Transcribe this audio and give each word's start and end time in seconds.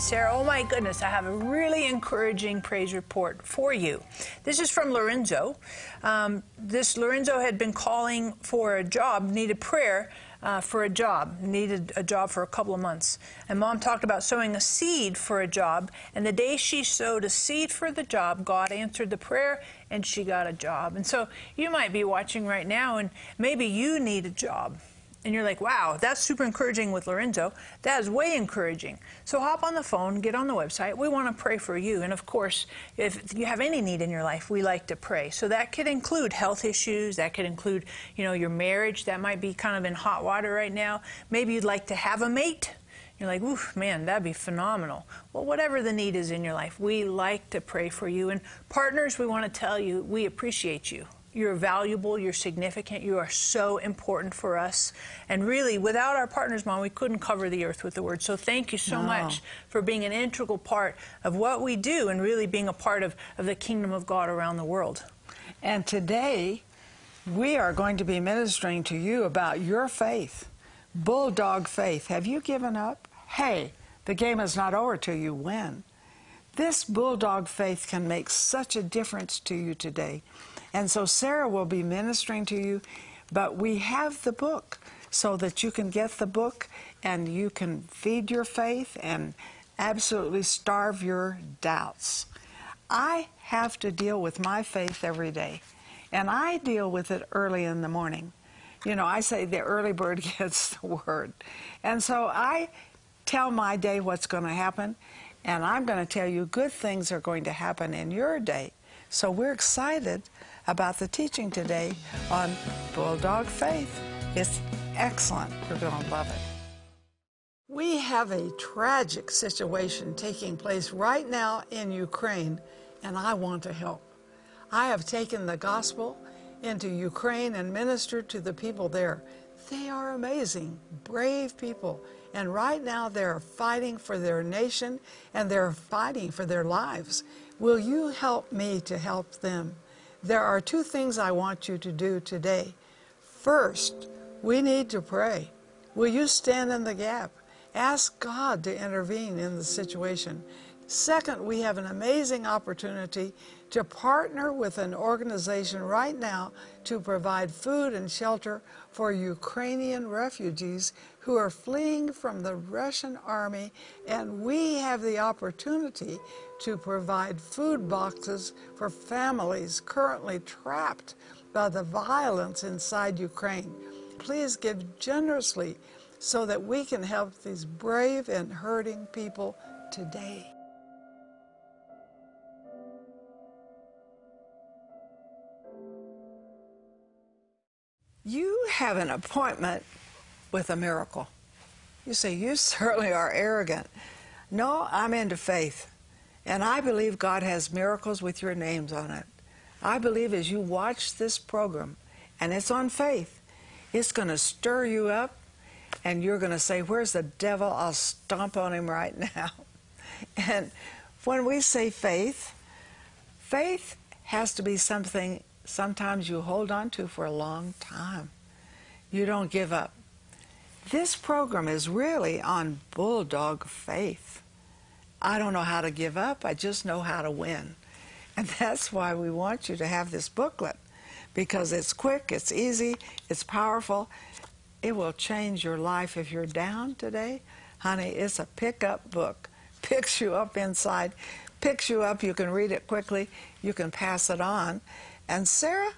Sarah. 0.00 0.30
Oh 0.32 0.42
my 0.42 0.62
goodness, 0.62 1.02
I 1.02 1.10
have 1.10 1.26
a 1.26 1.30
really 1.30 1.86
encouraging 1.86 2.62
praise 2.62 2.94
report 2.94 3.46
for 3.46 3.74
you. 3.74 4.02
This 4.44 4.58
is 4.58 4.70
from 4.70 4.92
Lorenzo. 4.92 5.56
Um, 6.02 6.42
this 6.58 6.96
Lorenzo 6.96 7.38
had 7.38 7.58
been 7.58 7.74
calling 7.74 8.32
for 8.40 8.78
a 8.78 8.82
job, 8.82 9.28
needed 9.30 9.60
prayer. 9.60 10.10
Uh, 10.42 10.58
for 10.58 10.84
a 10.84 10.88
job, 10.88 11.38
needed 11.42 11.92
a 11.96 12.02
job 12.02 12.30
for 12.30 12.42
a 12.42 12.46
couple 12.46 12.72
of 12.72 12.80
months. 12.80 13.18
And 13.46 13.60
mom 13.60 13.78
talked 13.78 14.04
about 14.04 14.22
sowing 14.22 14.56
a 14.56 14.60
seed 14.60 15.18
for 15.18 15.42
a 15.42 15.46
job. 15.46 15.90
And 16.14 16.24
the 16.24 16.32
day 16.32 16.56
she 16.56 16.82
sowed 16.82 17.26
a 17.26 17.28
seed 17.28 17.70
for 17.70 17.92
the 17.92 18.04
job, 18.04 18.42
God 18.42 18.72
answered 18.72 19.10
the 19.10 19.18
prayer 19.18 19.62
and 19.90 20.06
she 20.06 20.24
got 20.24 20.46
a 20.46 20.54
job. 20.54 20.96
And 20.96 21.06
so 21.06 21.28
you 21.56 21.70
might 21.70 21.92
be 21.92 22.04
watching 22.04 22.46
right 22.46 22.66
now 22.66 22.96
and 22.96 23.10
maybe 23.36 23.66
you 23.66 24.00
need 24.00 24.24
a 24.24 24.30
job 24.30 24.78
and 25.24 25.34
you're 25.34 25.44
like, 25.44 25.60
wow, 25.60 25.98
that's 26.00 26.20
super 26.20 26.44
encouraging 26.44 26.92
with 26.92 27.06
Lorenzo. 27.06 27.52
That 27.82 28.00
is 28.00 28.08
way 28.08 28.36
encouraging. 28.36 28.98
So 29.26 29.38
hop 29.38 29.62
on 29.62 29.74
the 29.74 29.82
phone, 29.82 30.22
get 30.22 30.34
on 30.34 30.46
the 30.46 30.54
website. 30.54 30.96
We 30.96 31.08
want 31.08 31.36
to 31.36 31.42
pray 31.42 31.58
for 31.58 31.76
you. 31.76 32.02
And 32.02 32.12
of 32.12 32.24
course, 32.24 32.66
if 32.96 33.36
you 33.36 33.44
have 33.44 33.60
any 33.60 33.82
need 33.82 34.00
in 34.00 34.08
your 34.08 34.22
life, 34.22 34.48
we 34.48 34.62
like 34.62 34.86
to 34.86 34.96
pray. 34.96 35.28
So 35.28 35.46
that 35.48 35.72
could 35.72 35.86
include 35.86 36.32
health 36.32 36.64
issues. 36.64 37.16
That 37.16 37.34
could 37.34 37.44
include, 37.44 37.84
you 38.16 38.24
know, 38.24 38.32
your 38.32 38.48
marriage. 38.48 39.04
That 39.04 39.20
might 39.20 39.42
be 39.42 39.52
kind 39.52 39.76
of 39.76 39.84
in 39.84 39.94
hot 39.94 40.24
water 40.24 40.54
right 40.54 40.72
now. 40.72 41.02
Maybe 41.28 41.52
you'd 41.52 41.64
like 41.64 41.88
to 41.88 41.94
have 41.94 42.22
a 42.22 42.28
mate. 42.28 42.74
You're 43.18 43.28
like, 43.28 43.42
ooh, 43.42 43.58
man, 43.76 44.06
that'd 44.06 44.24
be 44.24 44.32
phenomenal. 44.32 45.06
Well, 45.34 45.44
whatever 45.44 45.82
the 45.82 45.92
need 45.92 46.16
is 46.16 46.30
in 46.30 46.42
your 46.42 46.54
life, 46.54 46.80
we 46.80 47.04
like 47.04 47.50
to 47.50 47.60
pray 47.60 47.90
for 47.90 48.08
you. 48.08 48.30
And 48.30 48.40
partners, 48.70 49.18
we 49.18 49.26
want 49.26 49.44
to 49.44 49.60
tell 49.60 49.78
you 49.78 50.02
we 50.02 50.24
appreciate 50.24 50.90
you. 50.90 51.04
You're 51.32 51.54
valuable, 51.54 52.18
you're 52.18 52.32
significant, 52.32 53.04
you 53.04 53.18
are 53.18 53.28
so 53.28 53.78
important 53.78 54.34
for 54.34 54.58
us. 54.58 54.92
And 55.28 55.46
really, 55.46 55.78
without 55.78 56.16
our 56.16 56.26
partners, 56.26 56.66
Mom, 56.66 56.80
we 56.80 56.90
couldn't 56.90 57.20
cover 57.20 57.48
the 57.48 57.64
earth 57.64 57.84
with 57.84 57.94
the 57.94 58.02
word. 58.02 58.20
So 58.20 58.36
thank 58.36 58.72
you 58.72 58.78
so 58.78 59.00
no. 59.00 59.06
much 59.06 59.40
for 59.68 59.80
being 59.80 60.04
an 60.04 60.12
integral 60.12 60.58
part 60.58 60.96
of 61.22 61.36
what 61.36 61.62
we 61.62 61.76
do 61.76 62.08
and 62.08 62.20
really 62.20 62.46
being 62.46 62.66
a 62.66 62.72
part 62.72 63.04
of, 63.04 63.14
of 63.38 63.46
the 63.46 63.54
kingdom 63.54 63.92
of 63.92 64.06
God 64.06 64.28
around 64.28 64.56
the 64.56 64.64
world. 64.64 65.04
And 65.62 65.86
today, 65.86 66.62
we 67.32 67.56
are 67.56 67.72
going 67.72 67.96
to 67.98 68.04
be 68.04 68.18
ministering 68.18 68.82
to 68.84 68.96
you 68.96 69.22
about 69.22 69.60
your 69.60 69.86
faith, 69.86 70.48
bulldog 70.94 71.68
faith. 71.68 72.08
Have 72.08 72.26
you 72.26 72.40
given 72.40 72.74
up? 72.74 73.06
Hey, 73.28 73.72
the 74.06 74.14
game 74.14 74.40
is 74.40 74.56
not 74.56 74.74
over 74.74 74.96
till 74.96 75.14
you 75.14 75.32
win. 75.32 75.84
This 76.56 76.82
bulldog 76.82 77.46
faith 77.46 77.86
can 77.88 78.08
make 78.08 78.28
such 78.28 78.74
a 78.74 78.82
difference 78.82 79.38
to 79.40 79.54
you 79.54 79.74
today. 79.74 80.22
And 80.72 80.90
so 80.90 81.04
Sarah 81.04 81.48
will 81.48 81.64
be 81.64 81.82
ministering 81.82 82.44
to 82.46 82.54
you, 82.56 82.80
but 83.32 83.56
we 83.56 83.78
have 83.78 84.22
the 84.22 84.32
book 84.32 84.78
so 85.10 85.36
that 85.36 85.62
you 85.62 85.70
can 85.70 85.90
get 85.90 86.12
the 86.12 86.26
book 86.26 86.68
and 87.02 87.28
you 87.28 87.50
can 87.50 87.82
feed 87.82 88.30
your 88.30 88.44
faith 88.44 88.96
and 89.02 89.34
absolutely 89.78 90.42
starve 90.42 91.02
your 91.02 91.40
doubts. 91.60 92.26
I 92.88 93.28
have 93.38 93.78
to 93.80 93.90
deal 93.90 94.20
with 94.20 94.40
my 94.40 94.62
faith 94.62 95.04
every 95.04 95.30
day, 95.30 95.62
and 96.12 96.28
I 96.28 96.58
deal 96.58 96.90
with 96.90 97.10
it 97.10 97.26
early 97.32 97.64
in 97.64 97.82
the 97.82 97.88
morning. 97.88 98.32
You 98.84 98.96
know, 98.96 99.06
I 99.06 99.20
say 99.20 99.44
the 99.44 99.60
early 99.60 99.92
bird 99.92 100.22
gets 100.38 100.76
the 100.76 100.86
word. 100.86 101.32
And 101.82 102.02
so 102.02 102.26
I 102.26 102.68
tell 103.26 103.50
my 103.50 103.76
day 103.76 104.00
what's 104.00 104.26
going 104.26 104.44
to 104.44 104.50
happen, 104.50 104.96
and 105.44 105.64
I'm 105.64 105.86
going 105.86 106.04
to 106.04 106.12
tell 106.12 106.26
you 106.26 106.46
good 106.46 106.72
things 106.72 107.12
are 107.12 107.20
going 107.20 107.44
to 107.44 107.52
happen 107.52 107.94
in 107.94 108.10
your 108.10 108.40
day. 108.40 108.72
So 109.08 109.30
we're 109.30 109.52
excited 109.52 110.22
about 110.70 111.00
the 111.00 111.08
teaching 111.08 111.50
today 111.50 111.92
on 112.30 112.54
Bulldog 112.94 113.46
Faith. 113.46 114.00
It's 114.36 114.60
excellent. 114.96 115.52
You're 115.68 115.78
going 115.78 116.04
to 116.04 116.10
love 116.10 116.28
it. 116.28 116.38
We 117.66 117.98
have 117.98 118.30
a 118.30 118.50
tragic 118.52 119.32
situation 119.32 120.14
taking 120.14 120.56
place 120.56 120.92
right 120.92 121.28
now 121.28 121.64
in 121.72 121.90
Ukraine, 121.90 122.60
and 123.02 123.18
I 123.18 123.34
want 123.34 123.64
to 123.64 123.72
help. 123.72 124.00
I 124.70 124.86
have 124.86 125.04
taken 125.04 125.44
the 125.44 125.56
gospel 125.56 126.16
into 126.62 126.88
Ukraine 126.88 127.56
and 127.56 127.72
ministered 127.72 128.28
to 128.28 128.40
the 128.40 128.54
people 128.54 128.88
there. 128.88 129.24
They 129.70 129.88
are 129.88 130.12
amazing, 130.12 130.78
brave 131.02 131.56
people. 131.56 132.00
And 132.32 132.54
right 132.54 132.82
now 132.82 133.08
they're 133.08 133.40
fighting 133.40 133.98
for 133.98 134.18
their 134.18 134.44
nation 134.44 135.00
and 135.34 135.50
they're 135.50 135.72
fighting 135.72 136.30
for 136.30 136.46
their 136.46 136.64
lives. 136.64 137.24
Will 137.58 137.78
you 137.78 138.08
help 138.08 138.52
me 138.52 138.80
to 138.82 138.98
help 138.98 139.32
them? 139.40 139.74
There 140.22 140.42
are 140.42 140.60
two 140.60 140.82
things 140.82 141.18
I 141.18 141.30
want 141.30 141.68
you 141.68 141.78
to 141.78 141.92
do 141.92 142.20
today. 142.20 142.74
First, 143.22 144.08
we 144.42 144.60
need 144.60 144.90
to 144.90 145.00
pray. 145.00 145.50
Will 145.94 146.08
you 146.08 146.26
stand 146.26 146.70
in 146.70 146.84
the 146.84 146.94
gap? 146.94 147.30
Ask 147.74 148.20
God 148.20 148.64
to 148.64 148.84
intervene 148.84 149.38
in 149.38 149.56
the 149.56 149.64
situation. 149.64 150.42
Second, 150.90 151.46
we 151.46 151.60
have 151.60 151.78
an 151.78 151.86
amazing 151.86 152.48
opportunity 152.48 153.32
to 153.70 153.84
partner 153.84 154.52
with 154.52 154.76
an 154.76 154.92
organization 154.92 155.80
right 155.80 156.18
now 156.18 156.50
to 156.82 156.98
provide 156.98 157.48
food 157.48 157.92
and 157.92 158.10
shelter 158.10 158.60
for 158.90 159.12
Ukrainian 159.12 160.08
refugees 160.08 160.92
who 161.20 161.36
are 161.36 161.48
fleeing 161.48 162.12
from 162.12 162.42
the 162.42 162.56
Russian 162.56 163.16
army, 163.24 163.72
and 164.08 164.42
we 164.42 164.78
have 164.78 165.00
the 165.00 165.20
opportunity 165.20 166.18
to 166.62 166.76
provide 166.76 167.40
food 167.40 167.88
boxes 167.88 168.52
for 168.74 168.90
families 168.90 169.78
currently 169.78 170.40
trapped 170.40 171.14
by 171.52 171.68
the 171.68 171.84
violence 171.84 172.64
inside 172.64 173.16
Ukraine. 173.20 173.72
Please 174.18 174.56
give 174.56 174.98
generously 174.98 175.76
so 176.18 176.44
that 176.46 176.64
we 176.64 176.84
can 176.84 177.04
help 177.04 177.32
these 177.44 177.64
brave 177.64 178.28
and 178.28 178.52
hurting 178.52 179.06
people 179.12 179.56
today. 179.92 180.52
You 188.30 188.68
have 188.70 188.96
an 188.96 189.10
appointment 189.10 189.82
with 190.52 190.70
a 190.70 190.76
miracle. 190.76 191.26
You 192.06 192.14
say, 192.14 192.32
You 192.32 192.54
certainly 192.54 193.12
are 193.12 193.32
arrogant. 193.32 193.88
No, 194.52 194.86
I'm 194.88 195.12
into 195.14 195.36
faith. 195.36 195.90
And 196.46 196.62
I 196.62 196.80
believe 196.80 197.18
God 197.18 197.42
has 197.42 197.72
miracles 197.72 198.22
with 198.22 198.40
your 198.40 198.54
names 198.54 198.92
on 198.92 199.10
it. 199.10 199.24
I 199.82 199.98
believe 199.98 200.32
as 200.32 200.48
you 200.48 200.60
watch 200.60 201.16
this 201.16 201.38
program, 201.38 201.96
and 202.40 202.52
it's 202.52 202.70
on 202.70 202.88
faith, 202.88 203.40
it's 203.92 204.12
going 204.12 204.28
to 204.28 204.38
stir 204.38 204.84
you 204.84 205.08
up, 205.08 205.36
and 206.04 206.22
you're 206.22 206.38
going 206.38 206.52
to 206.52 206.60
say, 206.60 206.82
Where's 206.82 207.10
the 207.10 207.24
devil? 207.24 207.68
I'll 207.68 207.92
stomp 207.92 208.56
on 208.56 208.72
him 208.72 208.88
right 208.88 209.18
now. 209.34 209.50
And 210.36 210.70
when 211.24 211.44
we 211.44 211.60
say 211.60 211.90
faith, 211.90 212.54
faith 213.40 213.96
has 214.22 214.54
to 214.54 214.62
be 214.62 214.76
something 214.76 215.42
sometimes 215.64 216.28
you 216.28 216.40
hold 216.40 216.70
on 216.70 216.90
to 216.90 217.06
for 217.06 217.24
a 217.24 217.30
long 217.30 217.74
time. 217.80 218.30
You 219.10 219.26
don't 219.26 219.50
give 219.50 219.72
up. 219.72 219.92
This 220.90 221.14
program 221.16 221.68
is 221.68 221.88
really 221.88 222.40
on 222.40 222.80
bulldog 222.92 223.64
faith. 223.64 224.42
I 225.22 225.38
don't 225.38 225.52
know 225.52 225.60
how 225.60 225.82
to 225.82 225.90
give 225.90 226.16
up, 226.16 226.44
I 226.44 226.54
just 226.54 226.84
know 226.84 227.00
how 227.00 227.22
to 227.22 227.30
win. 227.30 227.76
And 228.36 228.46
that's 228.58 228.92
why 228.92 229.14
we 229.14 229.30
want 229.30 229.68
you 229.68 229.76
to 229.76 229.86
have 229.86 230.10
this 230.10 230.28
booklet 230.28 230.76
because 231.34 231.72
it's 231.72 231.92
quick, 231.92 232.32
it's 232.32 232.50
easy, 232.50 232.96
it's 233.28 233.42
powerful. 233.42 234.10
It 234.82 234.96
will 234.96 235.12
change 235.12 235.62
your 235.62 235.78
life 235.78 236.16
if 236.16 236.32
you're 236.32 236.46
down 236.46 236.94
today. 236.94 237.42
Honey, 237.78 238.08
it's 238.08 238.38
a 238.38 238.46
pick-up 238.56 239.10
book. 239.10 239.48
Picks 239.82 240.20
you 240.20 240.34
up 240.34 240.56
inside, 240.56 241.12
picks 241.60 241.88
you 241.88 242.02
up, 242.02 242.22
you 242.22 242.34
can 242.34 242.50
read 242.50 242.70
it 242.70 242.86
quickly, 242.86 243.28
you 243.62 243.72
can 243.72 243.90
pass 243.90 244.28
it 244.28 244.40
on. 244.40 244.80
And 245.30 245.46
Sarah, 245.46 245.92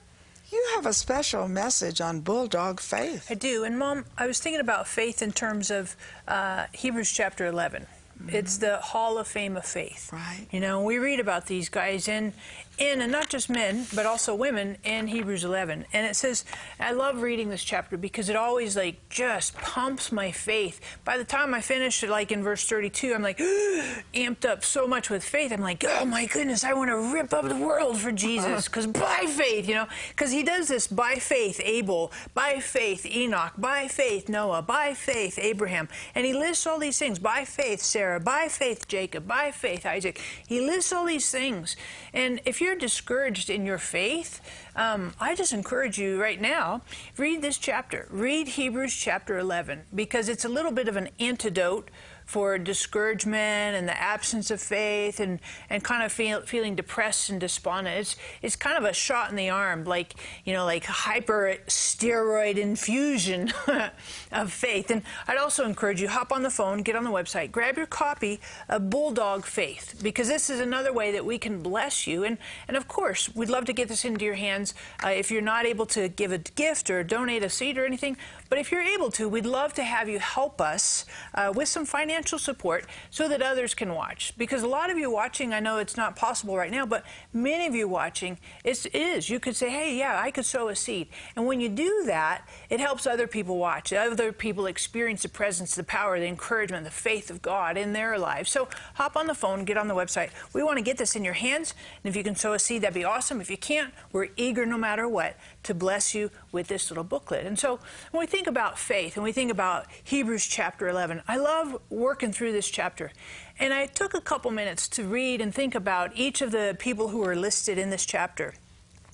you 0.51 0.63
have 0.75 0.85
a 0.85 0.93
special 0.93 1.49
message 1.49 2.03
on 2.03 2.21
bulldog 2.21 2.81
faith. 2.81 3.29
I 3.31 3.35
do. 3.35 3.65
And 3.65 3.79
Mom, 3.79 4.05
I 4.19 4.27
was 4.27 4.39
thinking 4.39 4.61
about 4.61 4.87
faith 4.87 5.23
in 5.23 5.33
terms 5.33 5.71
of 5.71 5.97
uh, 6.29 6.67
Hebrews 6.73 7.11
chapter 7.11 7.47
11. 7.47 7.87
Mm-hmm. 8.23 8.37
It's 8.37 8.59
the 8.59 8.77
Hall 8.77 9.17
of 9.17 9.27
Fame 9.27 9.57
of 9.57 9.65
Faith. 9.65 10.13
Right. 10.13 10.47
You 10.51 10.61
know, 10.61 10.83
we 10.83 10.99
read 10.99 11.19
about 11.19 11.47
these 11.47 11.71
guys 11.71 12.09
in 12.09 12.35
in, 12.79 13.01
and 13.01 13.13
not 13.13 13.29
just 13.29 13.51
men, 13.51 13.87
but 13.95 14.07
also 14.07 14.35
women 14.35 14.77
in 14.85 15.07
Hebrews 15.07 15.45
11. 15.45 15.87
And 15.93 16.07
it 16.07 16.17
says, 16.17 16.45
I 16.81 16.93
love 16.93 17.23
reading 17.23 17.51
this 17.51 17.63
chapter 17.63 17.97
because 17.97 18.29
it 18.29 18.37
always 18.37 18.77
like 18.77 19.09
just 19.09 19.55
pumps 19.57 20.11
my 20.11 20.31
faith. 20.33 20.81
By 21.05 21.19
the 21.19 21.25
time 21.25 21.55
I 21.55 21.61
finish, 21.61 22.03
it, 22.03 22.11
like 22.11 22.33
in 22.33 22.43
verse 22.43 22.67
32, 22.67 23.15
I'm 23.15 23.23
like 23.23 23.39
amped 24.15 24.45
up 24.45 24.65
so 24.65 24.87
much 24.87 25.11
with 25.11 25.23
faith. 25.23 25.53
I'm 25.53 25.61
like, 25.61 25.85
oh 25.87 26.05
my 26.05 26.27
goodness, 26.27 26.65
I 26.65 26.73
want 26.73 26.91
to 26.91 26.97
rip 26.97 27.33
up 27.33 27.49
the 27.49 27.57
world 27.57 27.99
for 27.99 28.13
Jesus 28.13 28.47
uh-huh. 28.47 28.63
because 28.65 28.87
by 28.87 29.27
faith, 29.29 29.69
you 29.69 29.75
know, 29.75 29.87
because 30.09 30.33
he 30.33 30.43
does 30.43 30.69
this 30.69 30.87
by 30.87 31.15
faith, 31.17 31.61
Abel, 31.65 32.13
by 32.35 32.61
faith, 32.61 33.07
Enoch, 33.07 33.53
by 33.59 33.89
faith, 33.89 34.29
Noah, 34.29 34.63
by 34.63 34.95
faith, 34.95 35.39
Abraham. 35.39 35.89
And 36.15 36.25
he 36.27 36.33
lists 36.33 36.67
all 36.67 36.79
these 36.79 36.99
things 36.99 37.19
by 37.19 37.45
faith, 37.45 37.81
Sarah, 37.81 38.21
by 38.21 38.49
faith, 38.49 38.89
Jacob, 38.89 39.27
by 39.27 39.51
faith, 39.51 39.87
Isaac. 39.87 40.21
He 40.47 40.61
lists 40.61 40.93
all 40.93 41.05
these 41.05 41.31
things. 41.31 41.77
And 42.13 42.41
if 42.45 42.61
you're 42.61 42.72
discouraged 42.75 43.51
in 43.51 43.67
your 43.67 43.79
faith, 43.79 44.41
um, 44.77 45.15
I 45.21 45.35
just 45.35 45.53
encourage 45.53 45.99
you 45.99 46.21
right 46.21 46.41
now, 46.41 46.83
read 47.17 47.43
this 47.43 47.59
chapter. 47.59 48.07
Read 48.11 48.49
Hebrews 48.49 48.95
chapter 48.95 49.39
11 49.39 49.85
because 49.95 50.29
it's 50.29 50.45
a 50.45 50.49
little 50.49 50.73
bit 50.73 50.89
of 50.89 50.97
an 50.97 51.09
antidote 51.19 51.91
for 52.27 52.59
discouragement 52.59 53.77
and 53.77 53.89
the 53.89 54.01
absence 54.01 54.51
of 54.51 54.61
faith 54.61 55.21
and, 55.21 55.41
and 55.69 55.83
kind 55.83 56.03
of 56.03 56.13
feel, 56.13 56.41
feeling 56.43 56.75
depressed 56.75 57.31
and 57.31 57.41
despondent. 57.41 57.99
It's, 57.99 58.17
it's 58.41 58.57
kind 58.57 58.79
of 58.79 58.85
a 58.85 58.93
shot 58.93 59.31
in 59.31 59.37
the 59.37 59.51
arm, 59.51 59.85
like, 59.85 60.15
you 60.45 60.53
know, 60.53 60.65
like 60.65 60.85
hyper 60.85 61.57
steroid 61.67 62.57
infusion 62.57 63.53
of 64.33 64.53
faith. 64.53 64.91
And 64.91 65.03
I'd 65.29 65.39
also 65.39 65.65
encourage 65.65 66.01
you, 66.01 66.09
hop 66.09 66.33
on 66.33 66.43
the 66.43 66.51
phone, 66.51 66.83
get 66.83 66.97
on 66.97 67.05
the 67.05 67.11
website, 67.11 67.51
grab 67.51 67.77
your 67.77 67.87
copy 67.87 68.41
of 68.69 68.91
Bulldog 68.91 69.45
Faith, 69.45 70.01
because 70.03 70.29
this 70.29 70.51
is 70.51 70.61
another 70.61 70.93
way 70.93 71.13
that 71.13 71.25
we 71.25 71.39
can 71.39 71.63
bless 71.63 72.07
you. 72.07 72.25
And, 72.25 72.39
and 72.69 72.77
of 72.77 72.89
course, 72.89 73.35
we'd 73.35 73.49
love 73.49 73.65
to 73.67 73.73
get 73.73 73.89
this 73.89 74.05
into 74.05 74.25
your 74.25 74.35
hands. 74.35 74.75
Uh, 75.05 75.09
if 75.09 75.31
you're 75.31 75.43
not 75.43 75.67
able 75.67 75.87
to 75.87 76.09
give 76.09 76.33
a 76.33 76.39
gift 76.39 76.91
or 76.91 77.03
donate 77.03 77.43
a 77.43 77.51
seed 77.51 77.79
or 77.79 77.85
anything, 77.85 78.17
but 78.53 78.59
if 78.59 78.71
you're 78.71 78.83
able 78.83 79.11
to, 79.11 79.31
we'd 79.31 79.47
love 79.47 79.73
to 79.73 79.83
have 79.83 80.11
you 80.11 80.19
help 80.19 80.61
us 80.61 81.07
uh, 81.33 81.51
with 81.57 81.69
some 81.69 81.87
financial 81.87 82.39
support 82.39 82.85
so 83.09 83.27
that 83.27 83.41
others 83.41 83.73
can 83.73 83.95
watch. 83.95 84.35
Because 84.37 84.63
a 84.63 84.67
lot 84.67 84.91
of 84.91 84.99
you 84.99 85.11
watching, 85.11 85.55
I 85.55 85.61
know 85.61 85.79
it's 85.79 85.97
not 85.97 86.17
possible 86.17 86.55
right 86.55 86.71
now, 86.71 86.85
but 86.85 87.03
many 87.33 87.67
of 87.67 87.75
you 87.75 87.89
watching, 87.89 88.37
it 88.63 88.85
is. 88.95 89.31
You 89.31 89.41
could 89.41 89.57
say, 89.57 89.71
hey, 89.71 89.97
yeah, 89.97 90.21
I 90.23 90.31
could 90.31 90.45
sow 90.45 90.69
a 90.69 90.77
seed. 90.77 91.09
And 91.35 91.47
when 91.47 91.63
you 91.63 91.71
do 91.71 92.03
that, 92.05 92.47
it 92.69 92.79
helps 92.79 93.07
other 93.07 93.27
people 93.27 93.57
watch, 93.57 93.91
other 93.91 94.33
people 94.33 94.67
experience 94.67 95.23
the 95.23 95.31
presence, 95.31 95.75
the 95.75 95.83
power, 95.83 96.21
the 96.21 96.27
encouragement, 96.27 96.85
the 96.85 96.91
faith 96.91 97.31
of 97.31 97.41
God 97.41 97.79
in 97.79 97.95
their 97.95 98.19
lives. 98.19 98.51
So 98.51 98.69
hop 98.97 99.17
on 99.17 99.29
the 99.29 99.35
phone, 99.35 99.65
get 99.65 99.79
on 99.79 99.89
the 99.89 99.95
website. 99.95 100.29
We 100.53 100.63
want 100.63 100.77
to 100.77 100.85
get 100.85 100.99
this 100.99 101.17
in 101.17 101.25
your 101.25 101.33
hands. 101.33 101.73
And 102.05 102.11
if 102.11 102.15
you 102.15 102.23
can 102.23 102.37
sow 102.37 102.53
a 102.53 102.59
seed, 102.59 102.83
that'd 102.83 102.93
be 102.93 103.03
awesome. 103.03 103.41
If 103.41 103.49
you 103.49 103.57
can't, 103.57 103.95
we're 104.13 104.29
eager 104.37 104.67
no 104.67 104.77
matter 104.77 105.09
what 105.09 105.39
to 105.63 105.75
bless 105.75 106.15
you 106.15 106.31
with 106.51 106.69
this 106.69 106.91
little 106.91 107.05
booklet. 107.05 107.47
And 107.47 107.59
so 107.59 107.79
when 108.11 108.21
we 108.21 108.27
think 108.27 108.47
about 108.47 108.79
faith 108.79 109.17
and 109.17 109.25
we 109.25 109.33
think 109.33 109.51
about 109.51 109.87
Hebrews 110.05 110.47
chapter 110.47 110.89
11, 110.89 111.23
I 111.29 111.37
love 111.37 111.81
working 111.89 112.33
through 112.33 112.53
this 112.53 112.69
chapter. 112.69 113.13
And 113.59 113.73
I 113.73 113.87
took 113.87 114.15
a 114.15 114.21
couple 114.21 114.51
minutes 114.51 114.89
to 114.89 115.05
read 115.05 115.41
and 115.41 115.55
think 115.55 115.75
about 115.75 116.11
each 116.17 116.43
of 116.43 116.51
the 116.51 116.77
people 116.79 117.09
who 117.09 117.25
are 117.25 117.37
listed 117.37 117.79
in 117.79 117.91
this 117.91 118.07
chapter. 118.07 118.55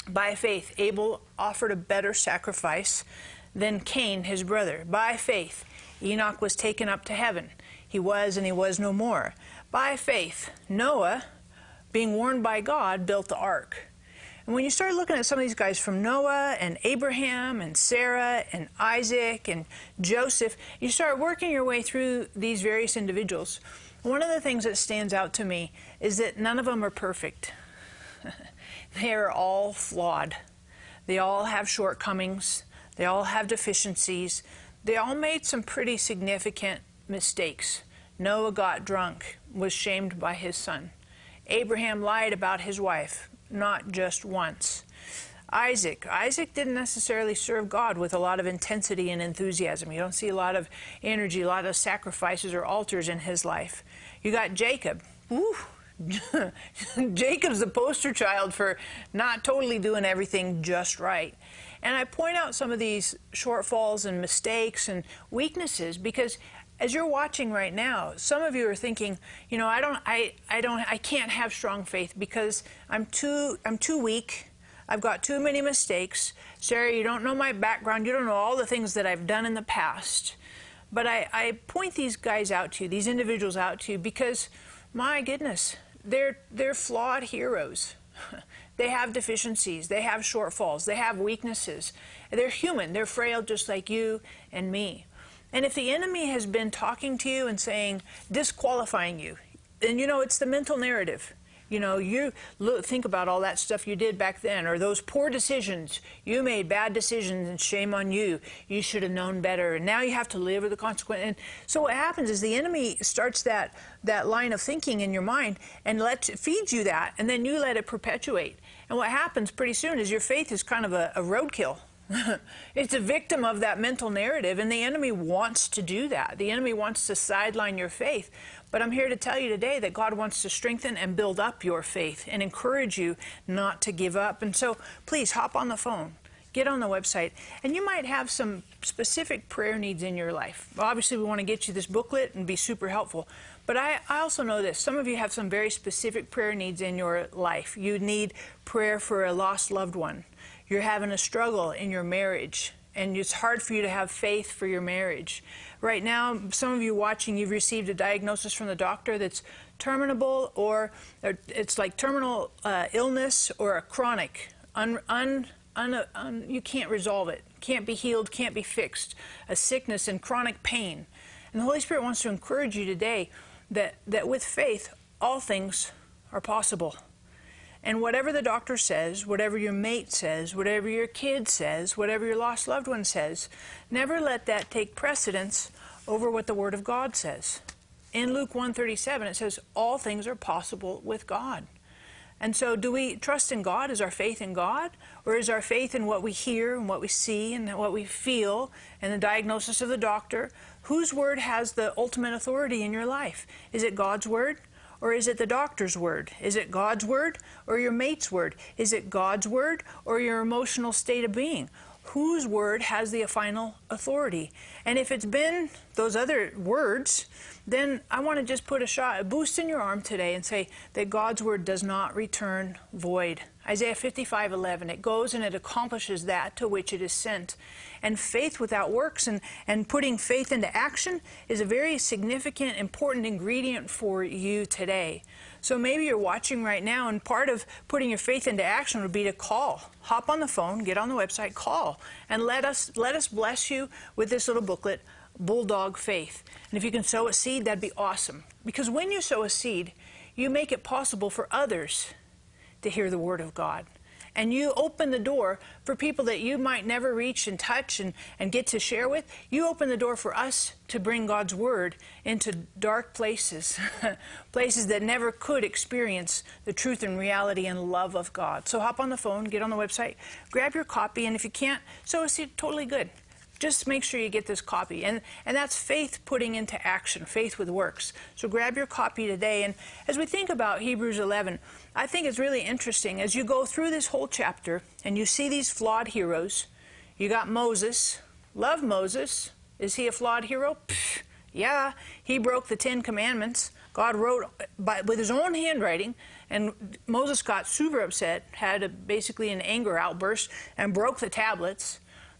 By 0.09 0.35
faith, 0.35 0.73
Abel 0.79 1.21
offered 1.39 1.71
a 1.71 1.77
better 1.77 2.15
sacrifice 2.15 3.05
than 3.55 3.81
Cain, 3.81 4.25
his 4.25 4.43
brother. 4.43 4.85
By 4.89 5.17
faith, 5.17 5.65
Enoch 6.03 6.41
was 6.41 6.57
taken 6.57 6.89
up 6.89 7.05
to 7.07 7.13
heaven. 7.13 7.51
He 7.87 7.99
was 7.99 8.37
and 8.37 8.47
he 8.47 8.53
was 8.53 8.79
no 8.79 8.93
more. 8.93 9.35
By 9.71 9.97
faith, 9.97 10.51
Noah, 10.69 11.25
being 11.93 12.15
warned 12.15 12.43
by 12.43 12.61
God, 12.61 13.05
built 13.05 13.29
the 13.29 13.37
ark. 13.37 13.88
And 14.49 14.55
when 14.55 14.65
you 14.65 14.71
start 14.71 14.95
looking 14.95 15.15
at 15.15 15.27
some 15.27 15.39
of 15.39 15.43
these 15.43 15.55
guys 15.55 15.79
from 15.79 16.01
Noah 16.01 16.57
and 16.59 16.79
Abraham 16.83 17.61
and 17.61 17.77
Sarah 17.77 18.45
and 18.51 18.71
Isaac 18.81 19.47
and 19.47 19.67
Joseph, 20.01 20.57
you 20.81 20.89
start 20.89 21.19
working 21.19 21.51
your 21.51 21.65
way 21.65 21.83
through 21.83 22.29
these 22.35 22.63
various 22.63 22.97
individuals. 22.97 23.61
One 24.01 24.23
of 24.23 24.31
the 24.31 24.41
things 24.41 24.65
that 24.65 24.79
stands 24.79 25.13
out 25.13 25.35
to 25.35 25.45
me 25.45 25.71
is 26.01 26.17
that 26.17 26.39
none 26.39 26.59
of 26.59 26.65
them 26.65 26.83
are 26.83 26.89
perfect. 26.89 27.53
they 28.99 29.13
are 29.13 29.31
all 29.31 29.75
flawed. 29.75 30.35
They 31.05 31.19
all 31.19 31.45
have 31.45 31.69
shortcomings. 31.69 32.63
They 32.97 33.05
all 33.05 33.25
have 33.25 33.49
deficiencies. 33.49 34.43
They 34.83 34.97
all 34.97 35.15
made 35.15 35.45
some 35.45 35.63
pretty 35.63 35.99
significant 35.99 36.81
mistakes. 37.07 37.83
Noah 38.19 38.53
got 38.53 38.87
drunk, 38.87 39.41
was 39.53 39.75
shamed 39.75 40.19
by 40.19 40.33
his 40.33 40.57
son. 40.57 40.93
Abraham 41.49 42.01
lied 42.01 42.33
about 42.33 42.63
his 42.63 42.81
wife, 42.81 43.28
not 43.51 43.91
just 43.91 44.25
once. 44.25 44.85
Isaac. 45.51 46.07
Isaac 46.07 46.53
didn't 46.53 46.75
necessarily 46.75 47.35
serve 47.35 47.69
God 47.69 47.97
with 47.97 48.13
a 48.13 48.19
lot 48.19 48.39
of 48.39 48.47
intensity 48.47 49.11
and 49.11 49.23
enthusiasm. 49.23 49.91
You 49.91 50.01
don't 50.01 50.15
see 50.15 50.29
a 50.29 50.35
lot 50.35 50.57
of 50.57 50.69
energy, 51.03 51.41
a 51.41 51.47
lot 51.47 51.65
of 51.65 51.75
sacrifices 51.75 52.53
or 52.53 52.65
altars 52.65 53.09
in 53.09 53.21
his 53.21 53.45
life. 53.45 53.83
You 54.23 54.31
got 54.31 54.55
Jacob. 54.55 55.03
Woo. 55.31 55.55
Jacob's 57.15 57.61
the 57.61 57.67
poster 57.67 58.13
child 58.13 58.55
for 58.55 58.79
not 59.13 59.43
totally 59.43 59.79
doing 59.79 60.05
everything 60.05 60.63
just 60.63 61.01
right. 61.01 61.35
And 61.83 61.97
I 61.97 62.05
point 62.05 62.37
out 62.37 62.55
some 62.55 62.71
of 62.71 62.79
these 62.79 63.17
shortfalls 63.33 64.05
and 64.05 64.21
mistakes 64.21 64.89
and 64.89 65.05
weaknesses 65.31 65.97
because 65.97 66.39
as 66.81 66.95
you're 66.95 67.07
watching 67.07 67.51
right 67.51 67.75
now, 67.75 68.13
some 68.17 68.43
of 68.43 68.55
you 68.55 68.69
are 68.69 68.75
thinking, 68.75 69.19
you 69.49 69.59
know, 69.59 69.67
I 69.67 69.81
don't, 69.81 69.99
I, 70.07 70.35
I 70.49 70.61
don't, 70.61 70.81
I 70.91 70.97
can't 70.97 71.31
have 71.31 71.53
strong 71.53 71.85
faith 71.85 72.15
because 72.17 72.63
I'm 72.89 73.07
too, 73.07 73.59
I'm 73.65 73.79
too 73.79 74.01
weak. 74.01 74.47
I've 74.89 75.01
got 75.01 75.23
too 75.23 75.41
many 75.41 75.61
mistakes. 75.61 76.33
Sarah, 76.61 76.93
you 76.93 77.03
don't 77.03 77.25
know 77.25 77.35
my 77.35 77.53
background. 77.53 78.07
You 78.07 78.13
don't 78.13 78.25
know 78.25 78.33
all 78.33 78.57
the 78.57 78.67
things 78.67 78.95
that 78.95 79.07
I've 79.07 79.27
done 79.27 79.45
in 79.45 79.55
the 79.55 79.63
past. 79.63 80.37
But 80.91 81.07
I, 81.07 81.29
I 81.33 81.59
point 81.67 81.95
these 81.95 82.17
guys 82.17 82.51
out 82.51 82.73
to 82.73 82.85
you, 82.85 82.91
these 82.91 83.07
individuals 83.07 83.57
out 83.57 83.81
to 83.81 83.93
you, 83.93 83.99
because 83.99 84.49
my 84.95 85.21
goodness, 85.21 85.77
they're, 86.05 86.39
they're 86.51 86.75
flawed 86.75 87.25
heroes. 87.25 87.97
they 88.79 88.89
have 88.89 89.13
deficiencies, 89.13 89.89
they 89.89 90.03
have 90.03 90.23
shortfalls, 90.23 90.87
they 90.87 90.97
have 90.97 91.19
weaknesses. 91.19 91.93
They're 92.31 92.49
human, 92.49 92.93
they're 92.93 93.05
frail 93.05 93.43
just 93.43 93.69
like 93.69 93.91
you 93.91 94.23
and 94.51 94.73
me. 94.73 95.07
And 95.53 95.65
if 95.65 95.75
the 95.75 95.91
enemy 95.91 96.27
has 96.27 96.47
been 96.47 96.71
talking 96.71 97.17
to 97.19 97.31
you 97.31 97.47
and 97.47 97.59
saying, 97.59 98.03
disqualifying 98.31 99.19
you, 99.19 99.37
and 99.81 99.99
you 99.99 100.07
know, 100.07 100.21
it's 100.21 100.39
the 100.39 100.47
mental 100.47 100.77
narrative. 100.77 101.35
You 101.69 101.81
know, 101.81 101.99
you 101.99 102.33
look, 102.59 102.85
think 102.87 103.05
about 103.05 103.29
all 103.29 103.41
that 103.41 103.59
stuff 103.59 103.87
you 103.87 103.95
did 103.95 104.17
back 104.17 104.41
then, 104.41 104.67
or 104.67 104.79
those 104.79 105.03
poor 105.03 105.29
decisions. 105.29 106.01
You 106.25 106.43
made 106.43 106.67
bad 106.67 106.95
decisions, 106.95 107.47
and 107.47 107.61
shame 107.61 107.93
on 107.93 108.11
you. 108.11 108.41
You 108.69 108.81
should 108.81 109.03
have 109.03 109.13
known 109.13 109.43
better, 109.43 109.75
and 109.75 109.85
now 109.85 110.01
you 110.01 110.13
have 110.13 110.29
to 110.31 110.39
live 110.39 110.63
with 110.63 110.71
the 110.71 110.79
consequence. 110.79 111.21
And 111.23 111.37
so 111.67 111.83
what 111.83 111.93
happens 111.93 112.31
is 112.31 112.41
the 112.41 112.55
enemy 112.55 112.97
starts 113.03 113.43
that 113.43 113.75
that 114.03 114.27
line 114.27 114.55
of 114.55 114.63
thinking 114.63 115.01
in 115.01 115.13
your 115.13 115.23
mind 115.23 115.59
and 115.85 116.01
lets 116.01 116.31
feeds 116.41 116.73
you 116.73 116.85
that, 116.85 117.13
and 117.19 117.29
then 117.29 117.45
you 117.45 117.59
let 117.59 117.77
it 117.77 117.87
perpetuate. 117.87 118.59
And 118.89 118.97
what 118.97 119.11
happens 119.11 119.51
pretty 119.51 119.75
soon 119.75 119.99
is 119.99 120.11
your 120.11 120.21
faith 120.21 120.51
is 120.51 120.63
kind 120.63 120.87
of 120.87 120.95
a, 120.95 121.13
a 121.15 121.21
roadkill. 121.21 121.79
it's 122.75 122.95
a 122.95 123.01
victim 123.01 123.45
of 123.45 123.61
that 123.61 123.79
mental 123.79 124.11
narrative, 124.11 124.59
and 124.59 124.73
the 124.73 124.83
enemy 124.83 125.13
wants 125.13 125.69
to 125.69 125.83
do 125.83 126.09
that. 126.09 126.37
The 126.39 126.51
enemy 126.51 126.73
wants 126.73 127.07
to 127.07 127.15
sideline 127.15 127.77
your 127.77 127.89
faith. 127.89 128.31
But 128.71 128.83
I'm 128.83 128.93
here 128.93 129.09
to 129.09 129.17
tell 129.17 129.39
you 129.39 129.49
today 129.49 129.79
that 129.81 129.93
God 129.93 130.15
wants 130.15 130.43
to 130.43 130.51
strengthen 130.51 130.97
and 130.97 131.17
build 131.17 131.41
up 131.41 131.65
your 131.65 131.83
faith 131.83 132.27
and 132.31 132.43
encourage 132.43 132.99
you 132.99 133.17
not 133.47 133.81
to 133.83 133.93
give 133.93 134.17
up. 134.17 134.43
And 134.43 134.55
so 134.55 134.77
please 135.07 135.33
hop 135.33 135.57
on 135.57 135.69
the 135.69 135.77
phone. 135.77 136.15
Get 136.55 136.67
on 136.67 136.81
the 136.81 136.89
website, 136.89 137.33
and 137.63 137.77
you 137.77 137.85
might 137.85 138.07
have 138.07 138.31
some 138.31 138.63
specific 138.83 139.51
prayer 139.51 139.79
needs 139.79 140.03
in 140.03 140.17
your 140.17 140.33
life. 140.33 140.73
Obviously, 140.79 141.19
we 141.19 141.25
want 141.25 141.41
to 141.41 141.45
get 141.45 141.69
you 141.69 141.75
this 141.75 141.87
booklet 141.87 142.35
and 142.35 142.47
be 142.47 142.57
super 142.57 142.89
helpful. 142.89 143.29
But 143.67 143.77
I, 143.77 144.01
I 144.09 144.21
also 144.21 144.43
know 144.43 144.63
this 144.63 144.79
some 144.79 144.97
of 144.97 145.07
you 145.07 145.19
have 145.19 145.31
some 145.31 145.51
very 145.51 145.69
specific 145.69 146.31
prayer 146.31 146.55
needs 146.55 146.81
in 146.81 146.97
your 146.97 147.29
life. 147.35 147.77
You 147.77 147.99
need 147.99 148.33
prayer 148.65 148.99
for 148.99 149.27
a 149.27 149.33
lost 149.35 149.71
loved 149.71 149.95
one 149.95 150.25
you're 150.69 150.83
having 150.83 151.11
a 151.11 151.19
struggle 151.19 151.71
in 151.71 151.91
your 151.91 152.05
marriage 152.05 152.73
and 152.95 153.17
it's 153.17 153.33
hard 153.33 153.63
for 153.63 153.75
you 153.75 153.83
to 153.83 153.89
have 153.89 154.11
faith 154.11 154.51
for 154.51 154.67
your 154.67 154.81
marriage. 154.81 155.45
Right 155.81 156.03
now, 156.03 156.37
some 156.51 156.73
of 156.73 156.83
you 156.83 156.95
watching, 156.97 157.39
you've 157.39 157.51
received 157.51 157.89
a 157.89 157.95
diagnosis 157.95 158.53
from 158.53 158.67
the 158.67 158.75
doctor 158.75 159.19
that's 159.19 159.43
terminable 159.79 160.51
or, 160.57 160.91
it's 161.23 161.79
like 161.79 161.97
terminal 161.97 162.51
uh, 162.65 162.87
illness 162.93 163.53
or 163.59 163.77
a 163.77 163.83
chronic, 163.83 164.49
un, 164.75 164.99
un, 165.09 165.47
un, 165.77 166.03
un, 166.17 166.45
you 166.49 166.61
can't 166.61 166.91
resolve 166.91 167.29
it, 167.29 167.45
can't 167.61 167.87
be 167.87 167.95
healed, 167.95 168.33
can't 168.33 168.55
be 168.55 168.63
fixed, 168.63 169.15
a 169.49 169.55
sickness 169.55 170.09
and 170.09 170.21
chronic 170.21 170.61
pain. 170.65 171.07
And 171.53 171.61
the 171.61 171.65
Holy 171.65 171.81
Spirit 171.81 172.03
wants 172.03 172.23
to 172.23 172.29
encourage 172.29 172.77
you 172.77 172.85
today 172.85 173.31
that, 173.71 173.95
that 174.09 174.27
with 174.27 174.43
faith, 174.43 174.93
all 175.21 175.39
things 175.39 175.93
are 176.33 176.41
possible. 176.41 176.97
And 177.83 178.01
whatever 178.01 178.33
the 178.33 178.43
doctor 178.43 178.77
says, 178.77 179.27
whatever 179.27 179.57
your 179.57 179.73
mate 179.73 180.13
says, 180.13 180.55
whatever 180.55 180.89
your 180.89 181.07
kid 181.07 181.49
says, 181.49 181.97
whatever 181.97 182.27
your 182.27 182.37
lost 182.37 182.69
loved 182.69 182.89
one 182.89 183.05
says, 183.05 183.49
never 183.91 184.21
let 184.21 184.47
that 184.47 184.71
take 184.71 184.95
precedence 184.95 185.71
over 186.07 186.31
what 186.31 186.47
the 186.47 186.55
Word 186.55 186.75
of 186.75 186.83
God 186.83 187.15
says. 187.15 187.61
In 188.13 188.33
Luke 188.33 188.55
137, 188.55 189.27
it 189.27 189.37
says, 189.37 189.59
All 189.75 189.99
things 189.99 190.27
are 190.27 190.35
possible 190.35 191.01
with 191.05 191.27
God. 191.27 191.67
And 192.41 192.55
so, 192.55 192.77
do 192.77 192.93
we 192.93 193.17
trust 193.17 193.51
in 193.51 193.63
God? 193.63 193.91
Is 193.91 194.01
our 194.01 194.11
faith 194.11 194.41
in 194.41 194.53
God? 194.53 194.93
Or 195.27 195.37
is 195.37 195.51
our 195.51 195.61
faith 195.61 195.95
in 195.95 196.07
what 196.07 196.23
we 196.23 196.33
hear 196.33 196.77
and 196.77 196.89
what 196.89 197.01
we 197.01 197.09
see 197.09 197.53
and 197.53 197.77
what 197.77 197.93
we 197.93 198.05
feel 198.05 198.71
and 199.03 199.13
the 199.13 199.19
diagnosis 199.19 199.81
of 199.83 199.89
the 199.89 199.97
doctor? 199.97 200.51
Whose 200.83 201.13
word 201.13 201.41
has 201.41 201.73
the 201.73 201.93
ultimate 201.99 202.33
authority 202.33 202.83
in 202.83 202.93
your 202.93 203.07
life? 203.07 203.47
Is 203.73 203.83
it 203.83 203.95
God's 203.95 204.27
word? 204.27 204.59
Or 205.01 205.13
is 205.13 205.29
it 205.29 205.39
the 205.39 205.47
doctor's 205.47 205.97
word? 205.97 206.33
Is 206.41 206.57
it 206.57 206.71
God's 206.71 207.05
word 207.05 207.39
or 207.67 207.79
your 207.79 207.93
mate's 207.93 208.33
word? 208.33 208.55
Is 208.77 208.93
it 208.93 209.11
God's 209.11 209.47
word 209.47 209.85
or 210.05 210.21
your 210.21 210.41
emotional 210.41 210.93
state 210.93 211.25
of 211.25 211.33
being? 211.33 211.71
Whose 212.13 212.47
word 212.47 212.83
has 212.83 213.11
the 213.11 213.25
final 213.25 213.75
authority? 213.91 214.51
And 214.85 214.99
if 214.99 215.13
it's 215.13 215.27
been 215.27 215.69
those 215.95 216.17
other 216.17 216.53
words, 216.57 217.27
then 217.67 218.01
I 218.11 218.21
want 218.21 218.39
to 218.39 218.45
just 218.45 218.67
put 218.67 218.83
a 218.83 218.87
shot, 218.87 219.21
a 219.21 219.25
boost 219.25 219.59
in 219.59 219.69
your 219.69 219.83
arm 219.83 220.01
today 220.01 220.35
and 220.35 220.45
say 220.45 220.69
that 220.95 221.11
God's 221.11 221.43
word 221.43 221.67
does 221.67 221.83
not 221.83 222.17
return 222.17 222.79
void. 222.95 223.43
Isaiah 223.69 223.95
55 223.95 224.53
11, 224.53 224.89
it 224.89 225.03
goes 225.03 225.35
and 225.35 225.45
it 225.45 225.55
accomplishes 225.55 226.25
that 226.25 226.57
to 226.57 226.67
which 226.67 226.95
it 226.95 227.03
is 227.03 227.13
sent. 227.13 227.55
And 228.03 228.19
faith 228.19 228.59
without 228.59 228.91
works 228.91 229.27
and, 229.27 229.43
and 229.67 229.87
putting 229.87 230.17
faith 230.17 230.53
into 230.53 230.75
action 230.75 231.21
is 231.49 231.61
a 231.61 231.67
very 231.67 231.99
significant, 231.99 232.79
important 232.79 233.27
ingredient 233.27 233.91
for 233.91 234.25
you 234.25 234.65
today. 234.65 235.23
So 235.61 235.77
maybe 235.77 236.05
you're 236.05 236.17
watching 236.17 236.65
right 236.65 236.83
now, 236.83 237.09
and 237.09 237.23
part 237.23 237.51
of 237.51 237.67
putting 237.89 238.09
your 238.09 238.19
faith 238.19 238.47
into 238.47 238.65
action 238.65 239.03
would 239.03 239.13
be 239.13 239.25
to 239.25 239.33
call. 239.35 239.91
Hop 240.03 240.31
on 240.31 240.41
the 240.41 240.49
phone, 240.49 240.83
get 240.83 240.97
on 240.97 241.11
the 241.11 241.15
website, 241.15 241.53
call, 241.53 242.01
and 242.31 242.45
let 242.45 242.65
us 242.65 242.91
let 242.97 243.15
us 243.15 243.29
bless 243.29 243.71
you 243.71 243.91
with 244.17 244.31
this 244.31 244.49
little 244.49 244.63
booklet, 244.63 245.03
Bulldog 245.39 245.99
Faith. 245.99 246.43
And 246.71 246.79
if 246.79 246.85
you 246.85 246.91
can 246.91 247.03
sow 247.03 247.29
a 247.29 247.35
seed, 247.35 247.67
that'd 247.67 247.83
be 247.83 247.93
awesome. 247.99 248.45
Because 248.65 248.89
when 248.89 249.13
you 249.13 249.21
sow 249.21 249.43
a 249.43 249.51
seed, 249.51 249.93
you 250.35 250.49
make 250.49 250.73
it 250.73 250.85
possible 250.85 251.29
for 251.29 251.49
others 251.51 252.15
to 252.83 252.91
hear 252.91 253.11
the 253.11 253.19
Word 253.19 253.41
of 253.41 253.55
God. 253.55 253.87
And 254.35 254.55
you 254.55 254.73
open 254.77 255.11
the 255.11 255.19
door 255.19 255.59
for 255.83 255.97
people 255.97 256.25
that 256.27 256.39
you 256.39 256.59
might 256.59 256.87
never 256.87 257.13
reach 257.13 257.49
and 257.49 257.59
touch 257.59 257.99
and, 257.99 258.13
and 258.39 258.53
get 258.53 258.69
to 258.69 258.79
share 258.79 259.09
with. 259.09 259.25
You 259.51 259.69
open 259.69 259.89
the 259.89 259.97
door 259.97 260.15
for 260.15 260.37
us 260.37 260.75
to 260.89 261.01
bring 261.01 261.27
God's 261.27 261.55
Word 261.55 261.97
into 262.25 262.53
dark 262.79 263.15
places, 263.15 263.81
places 264.53 264.87
that 264.89 265.03
never 265.03 265.33
could 265.33 265.65
experience 265.65 266.45
the 266.67 266.73
truth 266.73 267.03
and 267.03 267.19
reality 267.19 267.67
and 267.67 267.91
love 267.91 268.15
of 268.15 268.33
God. 268.33 268.69
So 268.69 268.79
hop 268.79 269.01
on 269.01 269.11
the 269.11 269.17
phone, 269.17 269.45
get 269.45 269.61
on 269.61 269.71
the 269.71 269.77
website, 269.77 270.15
grab 270.53 270.75
your 270.75 270.85
copy, 270.85 271.27
and 271.27 271.35
if 271.35 271.43
you 271.43 271.51
can't, 271.51 271.83
so 272.05 272.25
seed, 272.29 272.57
totally 272.57 272.87
good 272.87 273.11
just 273.59 273.87
make 273.87 274.05
sure 274.05 274.21
you 274.21 274.29
get 274.29 274.47
this 274.47 274.61
copy. 274.61 275.05
And, 275.05 275.21
and 275.45 275.57
that's 275.57 275.77
faith 275.77 276.21
putting 276.25 276.55
into 276.55 276.85
action, 276.87 277.25
faith 277.25 277.59
with 277.59 277.69
works. 277.69 278.13
So 278.35 278.49
grab 278.49 278.77
your 278.77 278.87
copy 278.87 279.27
today. 279.27 279.65
And 279.65 279.75
as 280.07 280.17
we 280.17 280.27
think 280.27 280.51
about 280.51 280.81
Hebrews 280.81 281.19
11, 281.19 281.59
I 281.95 282.07
think 282.07 282.27
it's 282.27 282.39
really 282.39 282.63
interesting. 282.63 283.21
As 283.21 283.35
you 283.35 283.45
go 283.45 283.65
through 283.65 283.91
this 283.91 284.09
whole 284.09 284.29
chapter 284.29 284.83
and 285.05 285.19
you 285.19 285.27
see 285.27 285.49
these 285.49 285.71
flawed 285.71 286.09
heroes, 286.09 286.67
you 287.17 287.29
got 287.29 287.49
Moses. 287.49 288.21
Love 288.55 288.83
Moses. 288.83 289.51
Is 289.79 289.97
he 289.97 290.07
a 290.07 290.13
flawed 290.13 290.47
hero? 290.47 290.77
Pfft, 290.89 291.23
yeah, 291.53 291.93
he 292.23 292.39
broke 292.39 292.69
the 292.69 292.77
Ten 292.77 293.03
Commandments. 293.03 293.73
God 293.93 294.15
wrote 294.15 294.45
by, 294.79 295.01
with 295.01 295.19
his 295.19 295.31
own 295.31 295.55
handwriting, 295.55 296.15
and 296.51 296.99
Moses 297.07 297.43
got 297.43 297.67
super 297.67 298.01
upset, 298.01 298.47
had 298.53 298.85
a, 298.85 298.89
basically 298.89 299.51
an 299.51 299.61
anger 299.63 299.99
outburst, 299.99 300.51
and 300.77 300.95
broke 300.95 301.19
the 301.19 301.29
tablets. 301.29 301.99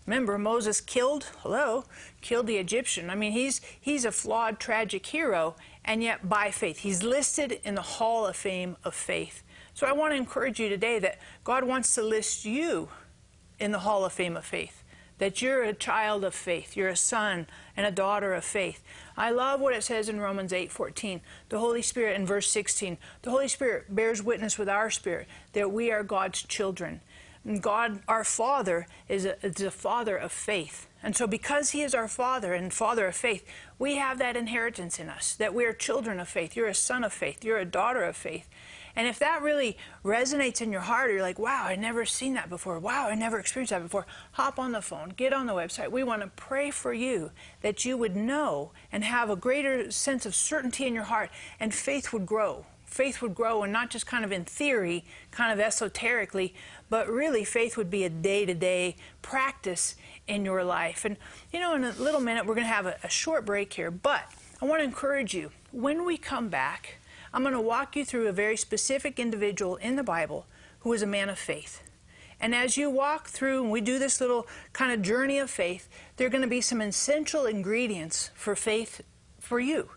Remember, 0.09 0.39
Moses 0.39 0.81
killed, 0.81 1.27
hello, 1.41 1.85
killed 2.23 2.47
the 2.47 2.57
Egyptian. 2.57 3.11
I 3.11 3.15
mean, 3.15 3.33
he's, 3.33 3.61
he's 3.79 4.07
a 4.07 4.11
flawed, 4.11 4.59
tragic 4.59 5.05
hero, 5.05 5.55
and 5.85 6.03
yet 6.03 6.31
by 6.31 6.51
faith. 6.51 6.79
He's 6.79 7.03
listed 7.03 7.61
in 7.63 7.75
the 7.75 7.83
Hall 7.83 8.27
of 8.27 8.35
Fame 8.35 8.79
of 8.85 8.95
Faith. 8.95 9.43
So 9.75 9.87
I 9.87 9.93
want 9.93 10.13
to 10.13 10.17
encourage 10.17 10.59
you 10.59 10.71
today 10.71 10.99
that 11.01 11.19
God 11.45 11.65
wants 11.65 11.95
to 11.95 12.03
list 12.03 12.47
you 12.47 12.89
in 13.59 13.71
the 13.71 13.81
Hall 13.81 14.03
of 14.03 14.15
Fame 14.15 14.35
of 14.35 14.47
Faith, 14.47 14.83
that 15.19 15.43
you're 15.43 15.63
a 15.63 15.75
child 15.75 16.25
of 16.25 16.35
faith, 16.35 16.75
you're 16.75 16.89
a 16.89 16.97
son 16.97 17.47
and 17.77 17.85
a 17.85 17.91
daughter 17.91 18.33
of 18.33 18.47
faith. 18.47 18.83
I 19.15 19.31
love 19.31 19.61
what 19.61 19.75
it 19.75 19.85
says 19.85 20.09
in 20.09 20.21
Romans 20.21 20.55
8:14. 20.55 21.21
The 21.51 21.59
Holy 21.59 21.83
Spirit 21.83 22.17
in 22.17 22.25
verse 22.25 22.51
16. 22.51 22.97
The 23.21 23.31
Holy 23.31 23.49
Spirit 23.49 23.95
bears 23.95 24.23
witness 24.23 24.57
with 24.57 24.71
our 24.71 24.89
spirit 24.89 25.29
that 25.53 25.71
we 25.71 25.91
are 25.91 26.03
God's 26.03 26.43
children. 26.43 27.03
God, 27.61 28.01
our 28.09 28.25
Father, 28.25 28.87
is 29.09 29.25
a, 29.25 29.45
is 29.45 29.61
a 29.61 29.71
father 29.71 30.17
of 30.17 30.33
faith. 30.33 30.87
And 31.03 31.17
so, 31.17 31.27
because 31.27 31.71
He 31.71 31.83
is 31.83 31.95
our 31.95 32.09
Father 32.09 32.55
and 32.55 32.73
Father 32.73 33.07
of 33.07 33.15
faith, 33.15 33.45
we 33.79 33.97
have 33.97 34.19
that 34.19 34.37
inheritance 34.37 34.99
in 34.99 35.09
us 35.09 35.35
that 35.35 35.55
we 35.55 35.65
are 35.65 35.73
children 35.73 36.19
of 36.19 36.29
faith. 36.29 36.57
You're 36.57 36.67
a 36.67 36.75
son 36.75 37.05
of 37.05 37.13
faith. 37.13 37.45
You're 37.45 37.59
a 37.59 37.65
daughter 37.65 38.03
of 38.03 38.17
faith. 38.17 38.49
And 38.97 39.07
if 39.07 39.21
that 39.21 39.43
really 39.43 39.77
resonates 40.05 40.61
in 40.61 40.73
your 40.73 40.81
heart, 40.81 41.13
you're 41.13 41.23
like, 41.23 41.39
wow, 41.39 41.67
I've 41.67 41.79
never 41.79 42.05
seen 42.05 42.35
that 42.35 42.51
before. 42.51 42.81
Wow, 42.81 43.09
I 43.09 43.15
never 43.15 43.39
experienced 43.39 43.71
that 43.71 43.83
before. 43.83 44.07
Hop 44.33 44.59
on 44.59 44.73
the 44.73 44.83
phone, 44.83 45.11
get 45.11 45.33
on 45.33 45.47
the 45.47 45.53
website. 45.53 45.93
We 45.93 46.03
want 46.03 46.23
to 46.23 46.29
pray 46.35 46.73
for 46.73 46.93
you 46.93 47.31
that 47.63 47.85
you 47.85 47.97
would 47.97 48.17
know 48.17 48.73
and 48.91 49.05
have 49.05 49.31
a 49.31 49.37
greater 49.37 49.93
sense 49.93 50.27
of 50.27 50.35
certainty 50.35 50.85
in 50.85 50.95
your 50.95 51.05
heart, 51.05 51.31
and 51.61 51.73
faith 51.73 52.13
would 52.13 52.27
grow 52.27 52.67
faith 52.89 53.21
would 53.21 53.35
grow 53.35 53.63
and 53.63 53.73
not 53.73 53.91
just 53.91 54.07
kind 54.07 54.25
of 54.25 54.33
in 54.33 54.45
theory, 54.45 55.05
kind 55.31 55.53
of 55.53 55.61
esoterically, 55.61 56.55
but 56.91 57.09
really 57.09 57.45
faith 57.45 57.77
would 57.77 57.91
be 57.91 58.05
a 58.05 58.11
day 58.11 58.45
to 58.47 58.55
day 58.55 58.97
practice 59.23 59.97
in 60.27 60.45
your 60.45 60.65
life. 60.65 61.05
And, 61.05 61.17
you 61.53 61.61
know, 61.61 61.75
in 61.75 61.85
a 61.85 61.93
little 61.93 62.21
minute, 62.21 62.47
we're 62.47 62.55
going 62.55 62.67
to 62.67 62.73
have 62.73 62.87
a, 62.87 62.97
a 63.03 63.09
short 63.09 63.45
break 63.45 63.73
here, 63.73 63.91
but 63.91 64.25
I 64.61 64.65
want 64.65 64.81
to 64.81 64.85
encourage 64.85 65.35
you 65.35 65.51
when 65.71 66.05
we 66.05 66.17
come 66.17 66.49
back, 66.49 66.97
I'm 67.33 67.43
going 67.43 67.55
to 67.55 67.61
walk 67.61 67.97
you 67.97 68.05
through 68.05 68.29
a 68.29 68.33
very 68.33 68.57
specific 68.57 69.19
individual 69.19 69.77
in 69.77 69.97
the 69.97 70.03
Bible 70.03 70.47
who 70.81 70.93
is 70.93 71.03
a 71.03 71.07
man 71.07 71.29
of 71.29 71.39
faith. 71.39 71.83
And 72.41 72.55
as 72.55 72.77
you 72.77 72.89
walk 72.89 73.29
through 73.29 73.63
and 73.63 73.71
we 73.71 73.81
do 73.81 73.99
this 73.99 74.21
little 74.21 74.47
kind 74.73 74.93
of 74.93 75.03
journey 75.03 75.39
of 75.39 75.51
faith, 75.51 75.89
there 76.17 76.27
are 76.27 76.31
going 76.31 76.43
to 76.43 76.49
be 76.49 76.61
some 76.61 76.81
essential 76.81 77.47
ingredients 77.47 78.31
for 78.35 78.55
faith 78.55 79.03
for 79.41 79.59
you 79.59 79.91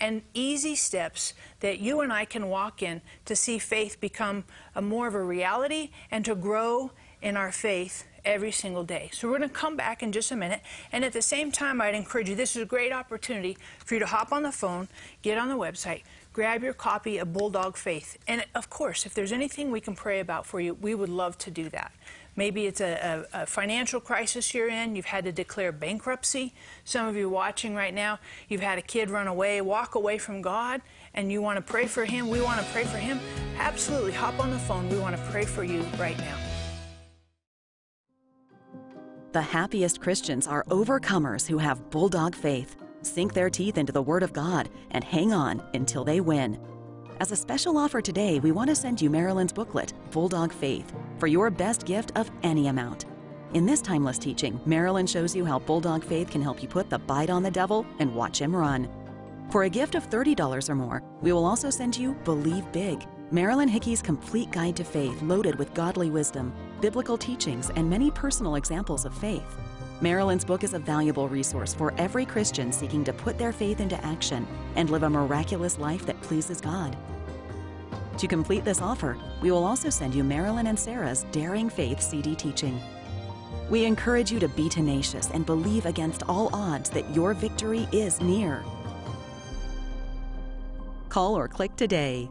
and 0.00 0.22
easy 0.34 0.74
steps 0.74 1.34
that 1.60 1.80
you 1.80 2.00
and 2.00 2.12
I 2.12 2.24
can 2.24 2.48
walk 2.48 2.82
in 2.82 3.00
to 3.24 3.34
see 3.34 3.58
faith 3.58 4.00
become 4.00 4.44
more 4.80 5.06
of 5.06 5.14
a 5.14 5.22
reality 5.22 5.90
and 6.10 6.24
to 6.24 6.34
grow 6.34 6.92
in 7.20 7.36
our 7.36 7.50
faith 7.50 8.04
every 8.24 8.50
single 8.52 8.84
day. 8.84 9.10
So 9.12 9.28
we're 9.28 9.38
going 9.38 9.48
to 9.48 9.54
come 9.54 9.76
back 9.76 10.02
in 10.02 10.12
just 10.12 10.30
a 10.30 10.36
minute. 10.36 10.60
And 10.92 11.04
at 11.04 11.12
the 11.12 11.22
same 11.22 11.50
time, 11.50 11.80
I'd 11.80 11.94
encourage 11.94 12.28
you 12.28 12.34
this 12.36 12.56
is 12.56 12.62
a 12.62 12.66
great 12.66 12.92
opportunity 12.92 13.56
for 13.84 13.94
you 13.94 14.00
to 14.00 14.06
hop 14.06 14.32
on 14.32 14.42
the 14.42 14.52
phone, 14.52 14.88
get 15.22 15.38
on 15.38 15.48
the 15.48 15.56
website, 15.56 16.02
grab 16.32 16.62
your 16.62 16.74
copy 16.74 17.18
of 17.18 17.32
Bulldog 17.32 17.76
Faith. 17.76 18.18
And 18.28 18.44
of 18.54 18.70
course, 18.70 19.06
if 19.06 19.14
there's 19.14 19.32
anything 19.32 19.70
we 19.70 19.80
can 19.80 19.94
pray 19.96 20.20
about 20.20 20.46
for 20.46 20.60
you, 20.60 20.74
we 20.74 20.94
would 20.94 21.08
love 21.08 21.38
to 21.38 21.50
do 21.50 21.68
that. 21.70 21.92
Maybe 22.38 22.66
it's 22.66 22.80
a, 22.80 23.26
a, 23.32 23.42
a, 23.42 23.46
financial 23.46 24.00
crisis 24.00 24.54
you're 24.54 24.68
in. 24.68 24.94
You've 24.94 25.06
had 25.06 25.24
to 25.24 25.32
declare 25.32 25.72
bankruptcy. 25.72 26.54
Some 26.84 27.08
of 27.08 27.16
you 27.16 27.28
watching 27.28 27.74
right 27.74 27.92
now, 27.92 28.20
you've 28.48 28.60
had 28.60 28.78
a 28.78 28.82
kid 28.82 29.10
run 29.10 29.26
away, 29.26 29.60
walk 29.60 29.96
away 29.96 30.18
from 30.18 30.40
God, 30.40 30.80
and 31.14 31.32
you 31.32 31.42
want 31.42 31.56
to 31.56 31.62
pray 31.62 31.86
for 31.86 32.04
him. 32.04 32.28
We 32.28 32.40
want 32.40 32.60
to 32.60 32.66
pray 32.72 32.84
for 32.84 32.96
him. 32.96 33.18
Absolutely. 33.58 34.12
Hop 34.12 34.38
on 34.38 34.50
the 34.50 34.58
phone. 34.60 34.88
We 34.88 35.00
want 35.00 35.16
to 35.16 35.22
pray 35.32 35.44
for 35.44 35.64
you 35.64 35.80
right 35.98 36.16
now. 36.18 36.36
The 39.32 39.42
happiest 39.42 40.00
Christians 40.00 40.46
are 40.46 40.62
overcomers 40.68 41.44
who 41.44 41.58
have 41.58 41.90
bulldog 41.90 42.36
faith, 42.36 42.76
sink 43.02 43.34
their 43.34 43.50
teeth 43.50 43.78
into 43.78 43.92
the 43.92 44.02
Word 44.02 44.22
of 44.22 44.32
God, 44.32 44.70
and 44.92 45.02
hang 45.02 45.32
on 45.32 45.60
until 45.74 46.04
they 46.04 46.20
win. 46.20 46.56
As 47.20 47.32
a 47.32 47.36
special 47.36 47.76
offer 47.76 48.00
today, 48.00 48.38
we 48.38 48.52
want 48.52 48.70
to 48.70 48.76
send 48.76 49.02
you 49.02 49.10
Marilyn's 49.10 49.52
booklet, 49.52 49.92
Bulldog 50.12 50.52
Faith, 50.52 50.94
for 51.18 51.26
your 51.26 51.50
best 51.50 51.84
gift 51.84 52.12
of 52.14 52.30
any 52.44 52.68
amount. 52.68 53.06
In 53.54 53.66
this 53.66 53.80
timeless 53.82 54.18
teaching, 54.18 54.60
Marilyn 54.66 55.04
shows 55.04 55.34
you 55.34 55.44
how 55.44 55.58
Bulldog 55.58 56.04
Faith 56.04 56.30
can 56.30 56.40
help 56.40 56.62
you 56.62 56.68
put 56.68 56.88
the 56.88 57.00
bite 57.00 57.28
on 57.28 57.42
the 57.42 57.50
devil 57.50 57.84
and 57.98 58.14
watch 58.14 58.40
him 58.40 58.54
run. 58.54 58.88
For 59.50 59.64
a 59.64 59.68
gift 59.68 59.96
of 59.96 60.08
$30 60.08 60.68
or 60.68 60.74
more, 60.76 61.02
we 61.20 61.32
will 61.32 61.44
also 61.44 61.70
send 61.70 61.96
you 61.96 62.14
Believe 62.24 62.70
Big, 62.70 63.04
Marilyn 63.32 63.68
Hickey's 63.68 64.00
complete 64.00 64.52
guide 64.52 64.76
to 64.76 64.84
faith 64.84 65.20
loaded 65.20 65.58
with 65.58 65.74
godly 65.74 66.10
wisdom, 66.10 66.52
biblical 66.80 67.18
teachings, 67.18 67.70
and 67.70 67.90
many 67.90 68.12
personal 68.12 68.54
examples 68.54 69.04
of 69.04 69.12
faith. 69.12 69.56
Marilyn's 70.00 70.44
book 70.44 70.62
is 70.62 70.74
a 70.74 70.78
valuable 70.78 71.28
resource 71.28 71.74
for 71.74 71.92
every 71.98 72.24
Christian 72.24 72.70
seeking 72.70 73.02
to 73.02 73.12
put 73.12 73.36
their 73.36 73.52
faith 73.52 73.80
into 73.80 74.02
action 74.04 74.46
and 74.76 74.90
live 74.90 75.02
a 75.02 75.10
miraculous 75.10 75.76
life 75.78 76.06
that 76.06 76.20
pleases 76.20 76.60
God. 76.60 76.96
To 78.18 78.28
complete 78.28 78.64
this 78.64 78.80
offer, 78.80 79.16
we 79.42 79.50
will 79.50 79.64
also 79.64 79.90
send 79.90 80.14
you 80.14 80.22
Marilyn 80.22 80.68
and 80.68 80.78
Sarah's 80.78 81.24
Daring 81.32 81.68
Faith 81.68 82.00
CD 82.00 82.36
teaching. 82.36 82.80
We 83.70 83.84
encourage 83.84 84.30
you 84.30 84.38
to 84.38 84.48
be 84.48 84.68
tenacious 84.68 85.30
and 85.30 85.44
believe 85.44 85.84
against 85.84 86.22
all 86.28 86.48
odds 86.52 86.90
that 86.90 87.14
your 87.14 87.34
victory 87.34 87.88
is 87.90 88.20
near. 88.20 88.62
Call 91.08 91.36
or 91.36 91.48
click 91.48 91.74
today. 91.74 92.30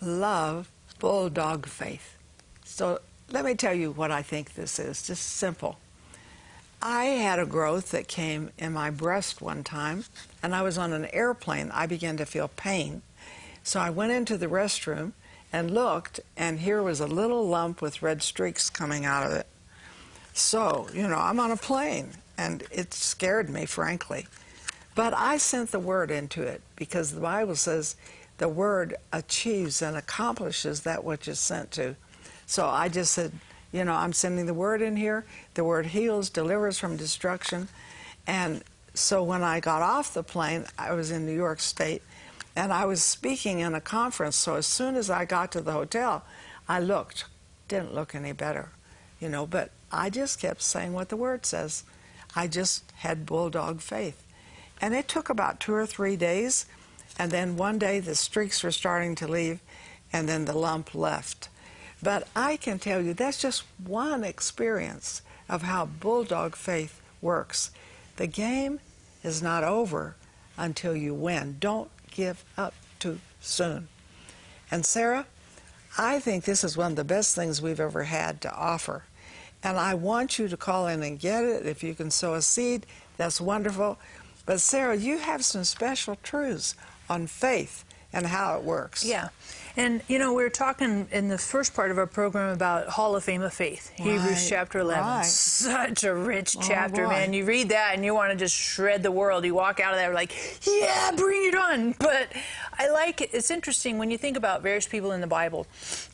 Love 0.00 0.70
bulldog 0.98 1.66
faith. 1.66 2.16
So 2.64 3.00
let 3.30 3.44
me 3.44 3.54
tell 3.54 3.74
you 3.74 3.90
what 3.90 4.10
I 4.10 4.22
think 4.22 4.54
this 4.54 4.78
is. 4.78 5.06
Just 5.06 5.22
simple. 5.22 5.78
I 6.82 7.04
had 7.04 7.38
a 7.38 7.46
growth 7.46 7.90
that 7.90 8.06
came 8.06 8.50
in 8.58 8.72
my 8.72 8.90
breast 8.90 9.40
one 9.40 9.64
time, 9.64 10.04
and 10.42 10.54
I 10.54 10.62
was 10.62 10.78
on 10.78 10.92
an 10.92 11.06
airplane. 11.06 11.70
I 11.72 11.86
began 11.86 12.16
to 12.18 12.26
feel 12.26 12.48
pain. 12.48 13.02
So 13.64 13.80
I 13.80 13.90
went 13.90 14.12
into 14.12 14.36
the 14.36 14.46
restroom 14.46 15.12
and 15.52 15.70
looked, 15.70 16.20
and 16.36 16.60
here 16.60 16.82
was 16.82 17.00
a 17.00 17.06
little 17.06 17.46
lump 17.46 17.80
with 17.80 18.02
red 18.02 18.22
streaks 18.22 18.68
coming 18.70 19.04
out 19.04 19.26
of 19.26 19.32
it. 19.32 19.46
So, 20.34 20.86
you 20.92 21.08
know, 21.08 21.16
I'm 21.16 21.40
on 21.40 21.50
a 21.50 21.56
plane, 21.56 22.10
and 22.36 22.62
it 22.70 22.92
scared 22.92 23.48
me, 23.48 23.64
frankly. 23.64 24.26
But 24.94 25.14
I 25.14 25.38
sent 25.38 25.72
the 25.72 25.78
word 25.78 26.10
into 26.10 26.42
it 26.42 26.62
because 26.76 27.12
the 27.12 27.20
Bible 27.20 27.56
says 27.56 27.96
the 28.38 28.48
word 28.48 28.96
achieves 29.12 29.82
and 29.82 29.96
accomplishes 29.96 30.80
that 30.82 31.04
which 31.04 31.28
is 31.28 31.38
sent 31.38 31.70
to. 31.72 31.96
So 32.46 32.66
I 32.66 32.88
just 32.88 33.12
said, 33.12 33.32
you 33.72 33.84
know, 33.84 33.94
I'm 33.94 34.12
sending 34.12 34.46
the 34.46 34.54
word 34.54 34.82
in 34.82 34.96
here. 34.96 35.24
The 35.54 35.64
word 35.64 35.86
heals, 35.86 36.30
delivers 36.30 36.78
from 36.78 36.96
destruction. 36.96 37.68
And 38.26 38.62
so 38.94 39.22
when 39.22 39.42
I 39.42 39.60
got 39.60 39.82
off 39.82 40.14
the 40.14 40.22
plane, 40.22 40.66
I 40.78 40.92
was 40.92 41.10
in 41.10 41.26
New 41.26 41.34
York 41.34 41.60
State, 41.60 42.02
and 42.54 42.72
I 42.72 42.86
was 42.86 43.02
speaking 43.02 43.60
in 43.60 43.74
a 43.74 43.80
conference. 43.80 44.36
So 44.36 44.54
as 44.54 44.66
soon 44.66 44.96
as 44.96 45.10
I 45.10 45.24
got 45.24 45.52
to 45.52 45.60
the 45.60 45.72
hotel, 45.72 46.24
I 46.68 46.80
looked. 46.80 47.24
Didn't 47.68 47.94
look 47.94 48.14
any 48.14 48.32
better, 48.32 48.70
you 49.20 49.28
know, 49.28 49.46
but 49.46 49.70
I 49.90 50.08
just 50.08 50.40
kept 50.40 50.62
saying 50.62 50.92
what 50.92 51.08
the 51.08 51.16
word 51.16 51.44
says. 51.44 51.84
I 52.34 52.46
just 52.46 52.90
had 52.96 53.26
bulldog 53.26 53.80
faith. 53.80 54.22
And 54.80 54.94
it 54.94 55.08
took 55.08 55.28
about 55.28 55.58
two 55.58 55.74
or 55.74 55.86
three 55.86 56.16
days. 56.16 56.66
And 57.18 57.30
then 57.30 57.56
one 57.56 57.78
day 57.78 58.00
the 58.00 58.14
streaks 58.14 58.62
were 58.62 58.70
starting 58.70 59.14
to 59.16 59.28
leave, 59.28 59.60
and 60.12 60.28
then 60.28 60.44
the 60.44 60.56
lump 60.56 60.94
left. 60.94 61.48
But 62.02 62.28
I 62.36 62.56
can 62.56 62.78
tell 62.78 63.02
you 63.02 63.14
that's 63.14 63.40
just 63.40 63.64
one 63.82 64.22
experience 64.22 65.22
of 65.48 65.62
how 65.62 65.86
bulldog 65.86 66.54
faith 66.54 67.00
works. 67.22 67.70
The 68.16 68.26
game 68.26 68.80
is 69.22 69.42
not 69.42 69.64
over 69.64 70.16
until 70.56 70.94
you 70.94 71.14
win. 71.14 71.56
Don't 71.58 71.90
give 72.10 72.44
up 72.56 72.74
too 72.98 73.20
soon. 73.40 73.88
And 74.70 74.84
Sarah, 74.84 75.26
I 75.98 76.18
think 76.20 76.44
this 76.44 76.64
is 76.64 76.76
one 76.76 76.92
of 76.92 76.96
the 76.96 77.04
best 77.04 77.34
things 77.34 77.62
we've 77.62 77.80
ever 77.80 78.04
had 78.04 78.40
to 78.42 78.54
offer. 78.54 79.04
And 79.62 79.78
I 79.78 79.94
want 79.94 80.38
you 80.38 80.48
to 80.48 80.56
call 80.56 80.86
in 80.86 81.02
and 81.02 81.18
get 81.18 81.44
it. 81.44 81.66
If 81.66 81.82
you 81.82 81.94
can 81.94 82.10
sow 82.10 82.34
a 82.34 82.42
seed, 82.42 82.86
that's 83.16 83.40
wonderful. 83.40 83.98
But 84.44 84.60
Sarah, 84.60 84.96
you 84.96 85.18
have 85.18 85.44
some 85.44 85.64
special 85.64 86.16
truths 86.22 86.74
on 87.08 87.26
faith 87.26 87.84
and 88.12 88.26
how 88.26 88.56
it 88.56 88.64
works. 88.64 89.04
Yeah. 89.04 89.28
And, 89.78 90.00
you 90.08 90.18
know, 90.18 90.32
we 90.32 90.42
were 90.42 90.48
talking 90.48 91.06
in 91.12 91.28
the 91.28 91.36
first 91.36 91.74
part 91.74 91.90
of 91.90 91.98
our 91.98 92.06
program 92.06 92.54
about 92.54 92.88
Hall 92.88 93.14
of 93.14 93.24
Fame 93.24 93.42
of 93.42 93.52
Faith, 93.52 93.92
Right, 93.98 94.08
Hebrews 94.12 94.48
chapter 94.48 94.78
11. 94.78 95.04
right. 95.04 95.24
Such 95.26 96.04
a 96.04 96.14
rich 96.14 96.56
Oh, 96.58 96.62
chapter, 96.66 97.04
boy. 97.04 97.10
man. 97.10 97.32
You 97.34 97.44
read 97.44 97.68
that 97.68 97.90
and 97.94 98.02
you 98.02 98.14
want 98.14 98.30
to 98.30 98.36
just 98.38 98.54
shred 98.56 99.02
the 99.02 99.10
world. 99.12 99.44
You 99.44 99.54
walk 99.54 99.78
out 99.78 99.92
of 99.92 99.98
there 99.98 100.14
like, 100.14 100.32
yeah, 100.66 101.10
bring 101.14 101.44
it 101.46 101.54
on. 101.54 101.92
But 101.98 102.28
I 102.78 102.88
like 102.88 103.20
it. 103.20 103.30
It's 103.34 103.50
interesting 103.50 103.98
when 103.98 104.10
you 104.10 104.16
think 104.16 104.38
about 104.38 104.62
various 104.62 104.88
people 104.88 105.12
in 105.12 105.20
the 105.20 105.26
Bible 105.26 105.66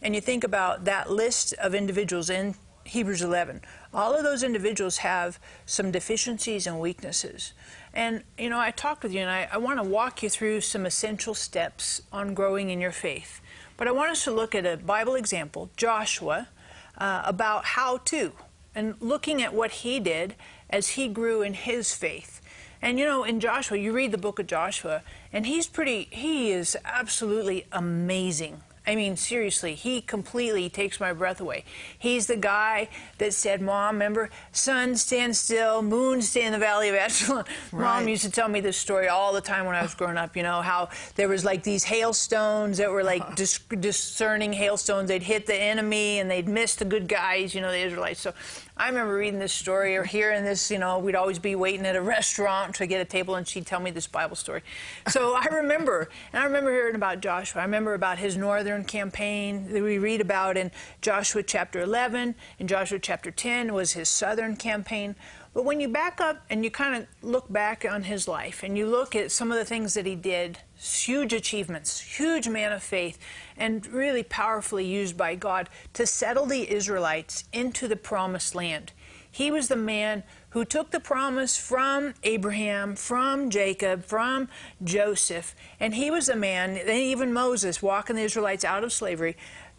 and 0.03 0.13
you 0.13 0.21
think 0.21 0.43
about 0.43 0.85
that 0.87 1.09
list 1.13 1.53
of 1.63 1.73
individuals 1.73 2.31
in 2.31 2.57
Hebrews 2.85 3.23
11. 3.23 3.61
All 3.95 4.13
of 4.13 4.25
those 4.25 4.43
individuals 4.43 4.97
have 4.99 5.39
some 5.67 5.93
deficiencies 5.93 6.67
and 6.67 6.81
weaknesses. 6.81 7.53
And, 7.95 8.23
you 8.39 8.49
know, 8.49 8.59
I 8.59 8.71
talked 8.71 9.03
with 9.03 9.13
you 9.13 9.21
and 9.21 9.31
I, 9.31 9.49
I 9.53 9.59
want 9.59 9.79
to 9.79 9.83
walk 9.83 10.23
you 10.23 10.31
through 10.31 10.63
some 10.63 10.87
essential 10.87 11.35
steps 11.35 12.03
on 12.11 12.35
growing 12.35 12.71
in 12.71 12.81
your 12.81 12.93
faith. 12.93 13.41
But 13.77 13.87
I 13.87 13.93
want 13.93 14.11
us 14.11 14.25
to 14.25 14.31
look 14.31 14.55
at 14.55 14.65
a 14.65 14.77
Bible 14.77 15.15
example, 15.15 15.71
Joshua, 15.77 16.49
uh, 16.97 17.23
about 17.25 17.65
how 17.65 17.99
to, 17.99 18.33
and 18.75 18.95
looking 19.01 19.43
at 19.43 19.53
what 19.53 19.71
he 19.71 20.01
did 20.01 20.35
as 20.71 20.91
he 20.91 21.09
grew 21.09 21.43
in 21.43 21.55
his 21.55 21.95
faith. 21.95 22.41
And 22.81 22.99
you 22.99 23.05
know, 23.05 23.25
in 23.25 23.41
Joshua, 23.41 23.79
you 23.79 23.93
read 23.93 24.11
the 24.11 24.19
book 24.19 24.39
of 24.39 24.47
Joshua, 24.47 25.03
and 25.33 25.47
he's 25.47 25.67
pretty, 25.67 26.09
he 26.11 26.51
is 26.51 26.77
absolutely 26.85 27.67
amazing. 27.71 28.63
I 28.85 28.97
mean, 28.97 29.17
seriously, 29.17 29.75
he 29.75 30.01
completely 30.01 30.69
takes 30.69 30.99
my 30.99 31.13
breath 31.13 31.41
away. 31.41 31.65
He's 31.97 32.27
the 32.27 32.37
guy 32.37 32.89
that 33.19 33.33
said, 33.33 33.61
Mom, 33.61 33.95
remember, 33.95 34.29
sun 34.51 34.97
stand 34.97 35.37
still, 35.37 35.83
moon 35.83 36.21
stay 36.21 36.45
in 36.45 36.53
the 36.53 36.59
valley 36.59 36.89
of 36.89 36.97
Aijalon. 36.97 37.47
Mom 37.73 38.09
used 38.09 38.25
to 38.25 38.31
tell 38.31 38.49
me 38.49 38.61
this 38.61 38.77
story 38.77 39.07
all 39.07 39.33
the 39.33 39.41
time 39.41 39.67
when 39.67 39.77
I 39.77 39.83
was 39.83 39.95
growing 39.95 40.17
up, 40.17 40.37
you 40.37 40.43
know, 40.43 40.63
how 40.63 40.89
there 41.15 41.29
was 41.29 41.45
like 41.45 41.63
these 41.63 41.85
hailstones 41.85 42.79
that 42.79 42.91
were 42.91 43.05
like 43.05 43.23
uh-huh. 43.23 43.35
dis- 43.37 43.61
discerning 43.79 44.53
hailstones. 44.53 45.07
They'd 45.09 45.23
hit 45.23 45.47
the 45.47 45.55
enemy 45.55 46.19
and 46.19 46.29
they'd 46.29 46.49
miss 46.49 46.75
the 46.75 46.85
good 46.85 47.07
guys, 47.07 47.55
you 47.55 47.61
know, 47.61 47.71
the 47.71 47.79
Israelites. 47.79 48.21
So 48.21 48.35
I 48.75 48.89
remember 48.89 49.15
reading 49.15 49.39
this 49.39 49.53
story 49.53 49.97
or 49.97 50.05
hearing 50.05 50.45
this, 50.45 50.71
you 50.71 50.79
know, 50.79 50.99
we'd 50.99 51.15
always 51.15 51.39
be 51.39 51.55
waiting 51.55 51.85
at 51.85 51.95
a 51.95 52.01
restaurant 52.01 52.75
to 52.77 52.87
get 52.87 53.03
a 53.03 53.05
table 53.05 53.35
and 53.35 53.47
she'd 53.47 53.67
tell 53.67 53.81
me 53.81 53.91
this 53.91 54.07
Bible 54.07 54.35
story. 54.35 54.63
So 55.09 55.35
I 55.35 55.45
remember, 55.53 56.09
and 56.33 56.43
I 56.43 56.47
remember 56.47 56.73
hearing 56.73 56.95
about 56.95 57.21
Joshua. 57.21 57.61
I 57.61 57.65
remember 57.65 57.93
about 57.93 58.19
his 58.19 58.37
northern 58.37 58.85
campaign 58.85 59.71
that 59.73 59.83
we 59.83 59.99
read 59.99 60.23
about 60.23 60.57
in 60.57 60.71
Joshua 61.03 61.43
chapter 61.43 61.83
11. 61.83 62.35
In 62.59 62.67
Joshua 62.67 62.99
chapter 62.99 63.31
10 63.31 63.75
was 63.75 63.93
his 63.93 64.09
southern 64.09 64.57
campaign. 64.57 65.17
But 65.53 65.67
when 65.67 65.79
you 65.79 65.89
back 65.89 66.19
up 66.23 66.43
and 66.49 66.65
you 66.65 66.71
kind 66.71 67.03
of 67.03 67.07
look 67.21 67.53
back 67.53 67.85
on 67.89 68.05
his 68.05 68.27
life 68.27 68.63
and 68.63 68.79
you 68.79 68.87
look 68.87 69.15
at 69.15 69.31
some 69.31 69.53
of 69.53 69.59
the 69.59 69.67
things 69.67 69.93
that 69.95 70.07
he 70.07 70.15
did, 70.15 70.59
huge 70.83 71.33
achievements, 71.33 72.01
huge 72.01 72.49
man 72.49 72.73
of 72.73 72.83
faith, 72.83 73.19
and 73.57 73.87
really 73.87 74.23
powerfully 74.23 74.85
used 74.85 75.17
by 75.17 75.35
God 75.35 75.69
to 75.95 76.07
settle 76.07 76.47
the 76.47 76.71
Israelites 76.71 77.45
into 77.53 77.87
the 77.87 77.97
promised 77.97 78.55
land. 78.55 78.93
He 79.31 79.51
was 79.51 79.69
the 79.69 79.77
man 79.77 80.25
who 80.51 80.67
took 80.67 80.91
the 80.91 81.01
promise 81.01 81.57
from 81.57 82.13
Abraham, 82.23 82.97
from 82.97 83.49
Jacob, 83.49 84.05
from 84.05 84.49
Joseph, 84.85 85.55
and 85.81 85.95
he 85.95 86.11
was 86.11 86.27
the 86.27 86.37
man, 86.37 86.77
and 86.77 86.91
even 86.91 87.33
Moses 87.33 87.81
walking 87.81 88.17
the 88.17 88.23
Israelites 88.23 88.65
out 88.65 88.85
of 88.85 88.93
slavery. 88.93 89.37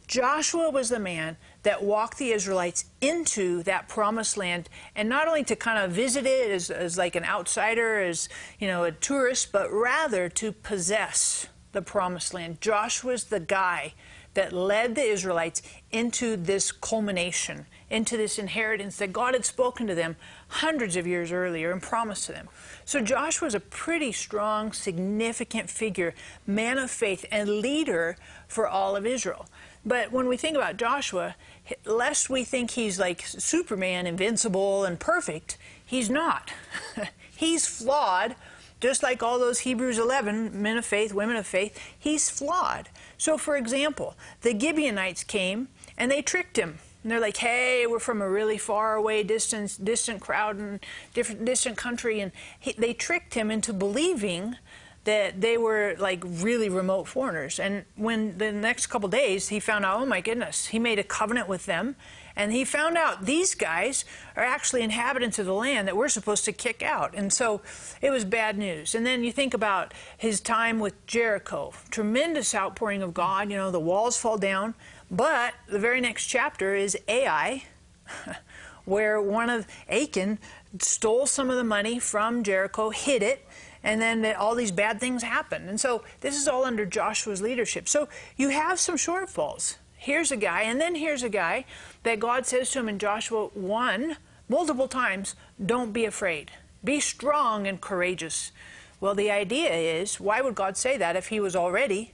Joshua 0.07 0.69
was 0.69 0.89
the 0.89 0.99
man 0.99 1.37
that 1.63 1.83
walked 1.83 2.17
the 2.17 2.31
Israelites 2.31 2.85
into 3.01 3.63
that 3.63 3.87
promised 3.87 4.37
land, 4.37 4.69
and 4.95 5.07
not 5.09 5.27
only 5.27 5.43
to 5.45 5.55
kind 5.55 5.83
of 5.83 5.91
visit 5.91 6.25
it 6.25 6.51
as, 6.51 6.69
as 6.69 6.97
like 6.97 7.15
an 7.15 7.25
outsider, 7.25 8.01
as 8.01 8.29
you 8.59 8.67
know, 8.67 8.83
a 8.83 8.91
tourist, 8.91 9.51
but 9.51 9.71
rather 9.71 10.29
to 10.29 10.51
possess 10.51 11.47
the 11.71 11.81
promised 11.81 12.33
land. 12.33 12.61
Joshua's 12.61 13.25
the 13.25 13.39
guy 13.39 13.93
that 14.35 14.51
led 14.51 14.95
the 14.95 15.03
Israelites 15.03 15.61
into 15.91 16.35
this 16.35 16.71
culmination, 16.71 17.67
into 17.91 18.17
this 18.17 18.39
inheritance 18.39 18.97
that 18.97 19.13
God 19.13 19.35
had 19.35 19.45
spoken 19.45 19.85
to 19.85 19.93
them 19.93 20.15
hundreds 20.47 20.95
of 20.95 21.05
years 21.05 21.31
earlier 21.31 21.71
and 21.71 21.81
promised 21.81 22.25
to 22.25 22.31
them. 22.31 22.49
So 22.83 22.99
Joshua 22.99 23.23
Joshua's 23.43 23.55
a 23.55 23.59
pretty 23.59 24.11
strong, 24.11 24.71
significant 24.71 25.69
figure, 25.69 26.13
man 26.45 26.77
of 26.77 26.91
faith, 26.91 27.25
and 27.31 27.49
leader 27.49 28.15
for 28.47 28.67
all 28.67 28.95
of 28.95 29.05
Israel. 29.05 29.47
But 29.85 30.11
when 30.11 30.27
we 30.27 30.37
think 30.37 30.55
about 30.55 30.77
Joshua, 30.77 31.35
lest 31.85 32.29
we 32.29 32.43
think 32.43 32.71
he's 32.71 32.99
like 32.99 33.23
Superman, 33.25 34.07
invincible 34.07 34.85
and 34.85 34.99
perfect, 34.99 35.57
he's 35.85 36.09
not. 36.09 36.51
he's 37.35 37.67
flawed, 37.67 38.35
just 38.79 39.03
like 39.03 39.21
all 39.21 39.39
those 39.39 39.59
Hebrews 39.59 39.97
11 39.97 40.61
men 40.61 40.77
of 40.77 40.85
faith, 40.85 41.13
women 41.13 41.35
of 41.35 41.45
faith. 41.45 41.77
He's 41.97 42.29
flawed. 42.29 42.89
So, 43.17 43.37
for 43.37 43.57
example, 43.57 44.15
the 44.41 44.57
Gibeonites 44.57 45.23
came 45.23 45.67
and 45.97 46.09
they 46.09 46.21
tricked 46.21 46.57
him. 46.57 46.79
And 47.03 47.11
they're 47.11 47.19
like, 47.19 47.37
"Hey, 47.37 47.85
we're 47.85 47.99
from 47.99 48.21
a 48.21 48.29
really 48.29 48.57
far 48.57 48.95
away, 48.95 49.23
distant, 49.23 49.83
distant 49.83 50.21
crowd 50.21 50.55
and 50.55 50.79
different, 51.13 51.43
distant 51.43 51.75
country," 51.75 52.21
and 52.21 52.31
he, 52.57 52.71
they 52.71 52.93
tricked 52.93 53.33
him 53.33 53.51
into 53.51 53.73
believing 53.73 54.55
that 55.03 55.41
they 55.41 55.57
were 55.57 55.95
like 55.99 56.23
really 56.25 56.69
remote 56.69 57.07
foreigners. 57.07 57.59
And 57.59 57.85
when 57.95 58.37
the 58.37 58.51
next 58.51 58.87
couple 58.87 59.09
days 59.09 59.49
he 59.49 59.59
found 59.59 59.85
out, 59.85 60.01
oh 60.01 60.05
my 60.05 60.21
goodness, 60.21 60.67
he 60.67 60.79
made 60.79 60.99
a 60.99 61.03
covenant 61.03 61.47
with 61.49 61.65
them 61.65 61.95
And 62.35 62.51
he 62.51 62.65
found 62.65 62.97
out 62.97 63.25
these 63.25 63.53
guys 63.53 64.05
are 64.35 64.43
actually 64.43 64.81
inhabitants 64.81 65.37
of 65.37 65.45
the 65.45 65.53
land 65.53 65.87
that 65.87 65.95
we're 65.95 66.09
supposed 66.09 66.45
to 66.45 66.51
kick 66.51 66.81
out. 66.81 67.13
And 67.15 67.31
so 67.31 67.61
it 68.01 68.09
was 68.09 68.25
bad 68.25 68.57
news. 68.57 68.95
And 68.95 69.05
then 69.05 69.23
you 69.23 69.31
think 69.31 69.53
about 69.53 69.93
his 70.17 70.41
time 70.41 70.79
with 70.79 71.05
Jericho 71.05 71.73
tremendous 71.91 72.55
outpouring 72.55 73.03
of 73.03 73.13
God. 73.13 73.51
You 73.51 73.57
know, 73.57 73.71
the 73.71 73.79
walls 73.79 74.17
fall 74.17 74.37
down. 74.37 74.73
But 75.11 75.53
the 75.67 75.79
very 75.79 76.01
next 76.01 76.25
chapter 76.25 76.73
is 76.73 76.97
Ai, 77.07 77.65
where 78.85 79.21
one 79.21 79.49
of 79.49 79.67
Achan 79.87 80.39
stole 80.79 81.27
some 81.27 81.51
of 81.51 81.57
the 81.57 81.63
money 81.63 81.99
from 81.99 82.41
Jericho, 82.41 82.89
hid 82.89 83.21
it, 83.21 83.45
and 83.83 84.01
then 84.01 84.25
all 84.35 84.55
these 84.55 84.71
bad 84.71 84.99
things 84.99 85.23
happen. 85.23 85.67
And 85.67 85.79
so 85.79 86.03
this 86.21 86.39
is 86.39 86.47
all 86.47 86.63
under 86.63 86.85
Joshua's 86.85 87.41
leadership. 87.41 87.89
So 87.89 88.07
you 88.37 88.49
have 88.49 88.79
some 88.79 88.95
shortfalls. 88.95 89.75
Here's 89.97 90.31
a 90.31 90.37
guy, 90.37 90.63
and 90.63 90.81
then 90.81 90.95
here's 90.95 91.23
a 91.23 91.29
guy 91.29 91.65
that 92.03 92.19
God 92.19 92.45
says 92.45 92.71
to 92.71 92.79
him 92.79 92.89
in 92.89 92.99
Joshua 92.99 93.47
1 93.47 94.17
multiple 94.49 94.87
times 94.87 95.35
don't 95.63 95.93
be 95.93 96.05
afraid, 96.05 96.51
be 96.83 96.99
strong 96.99 97.67
and 97.67 97.79
courageous. 97.79 98.51
Well, 98.99 99.15
the 99.15 99.31
idea 99.31 99.73
is 99.73 100.19
why 100.19 100.41
would 100.41 100.55
God 100.55 100.77
say 100.77 100.97
that 100.97 101.15
if 101.15 101.27
he 101.27 101.39
was 101.39 101.55
already 101.55 102.13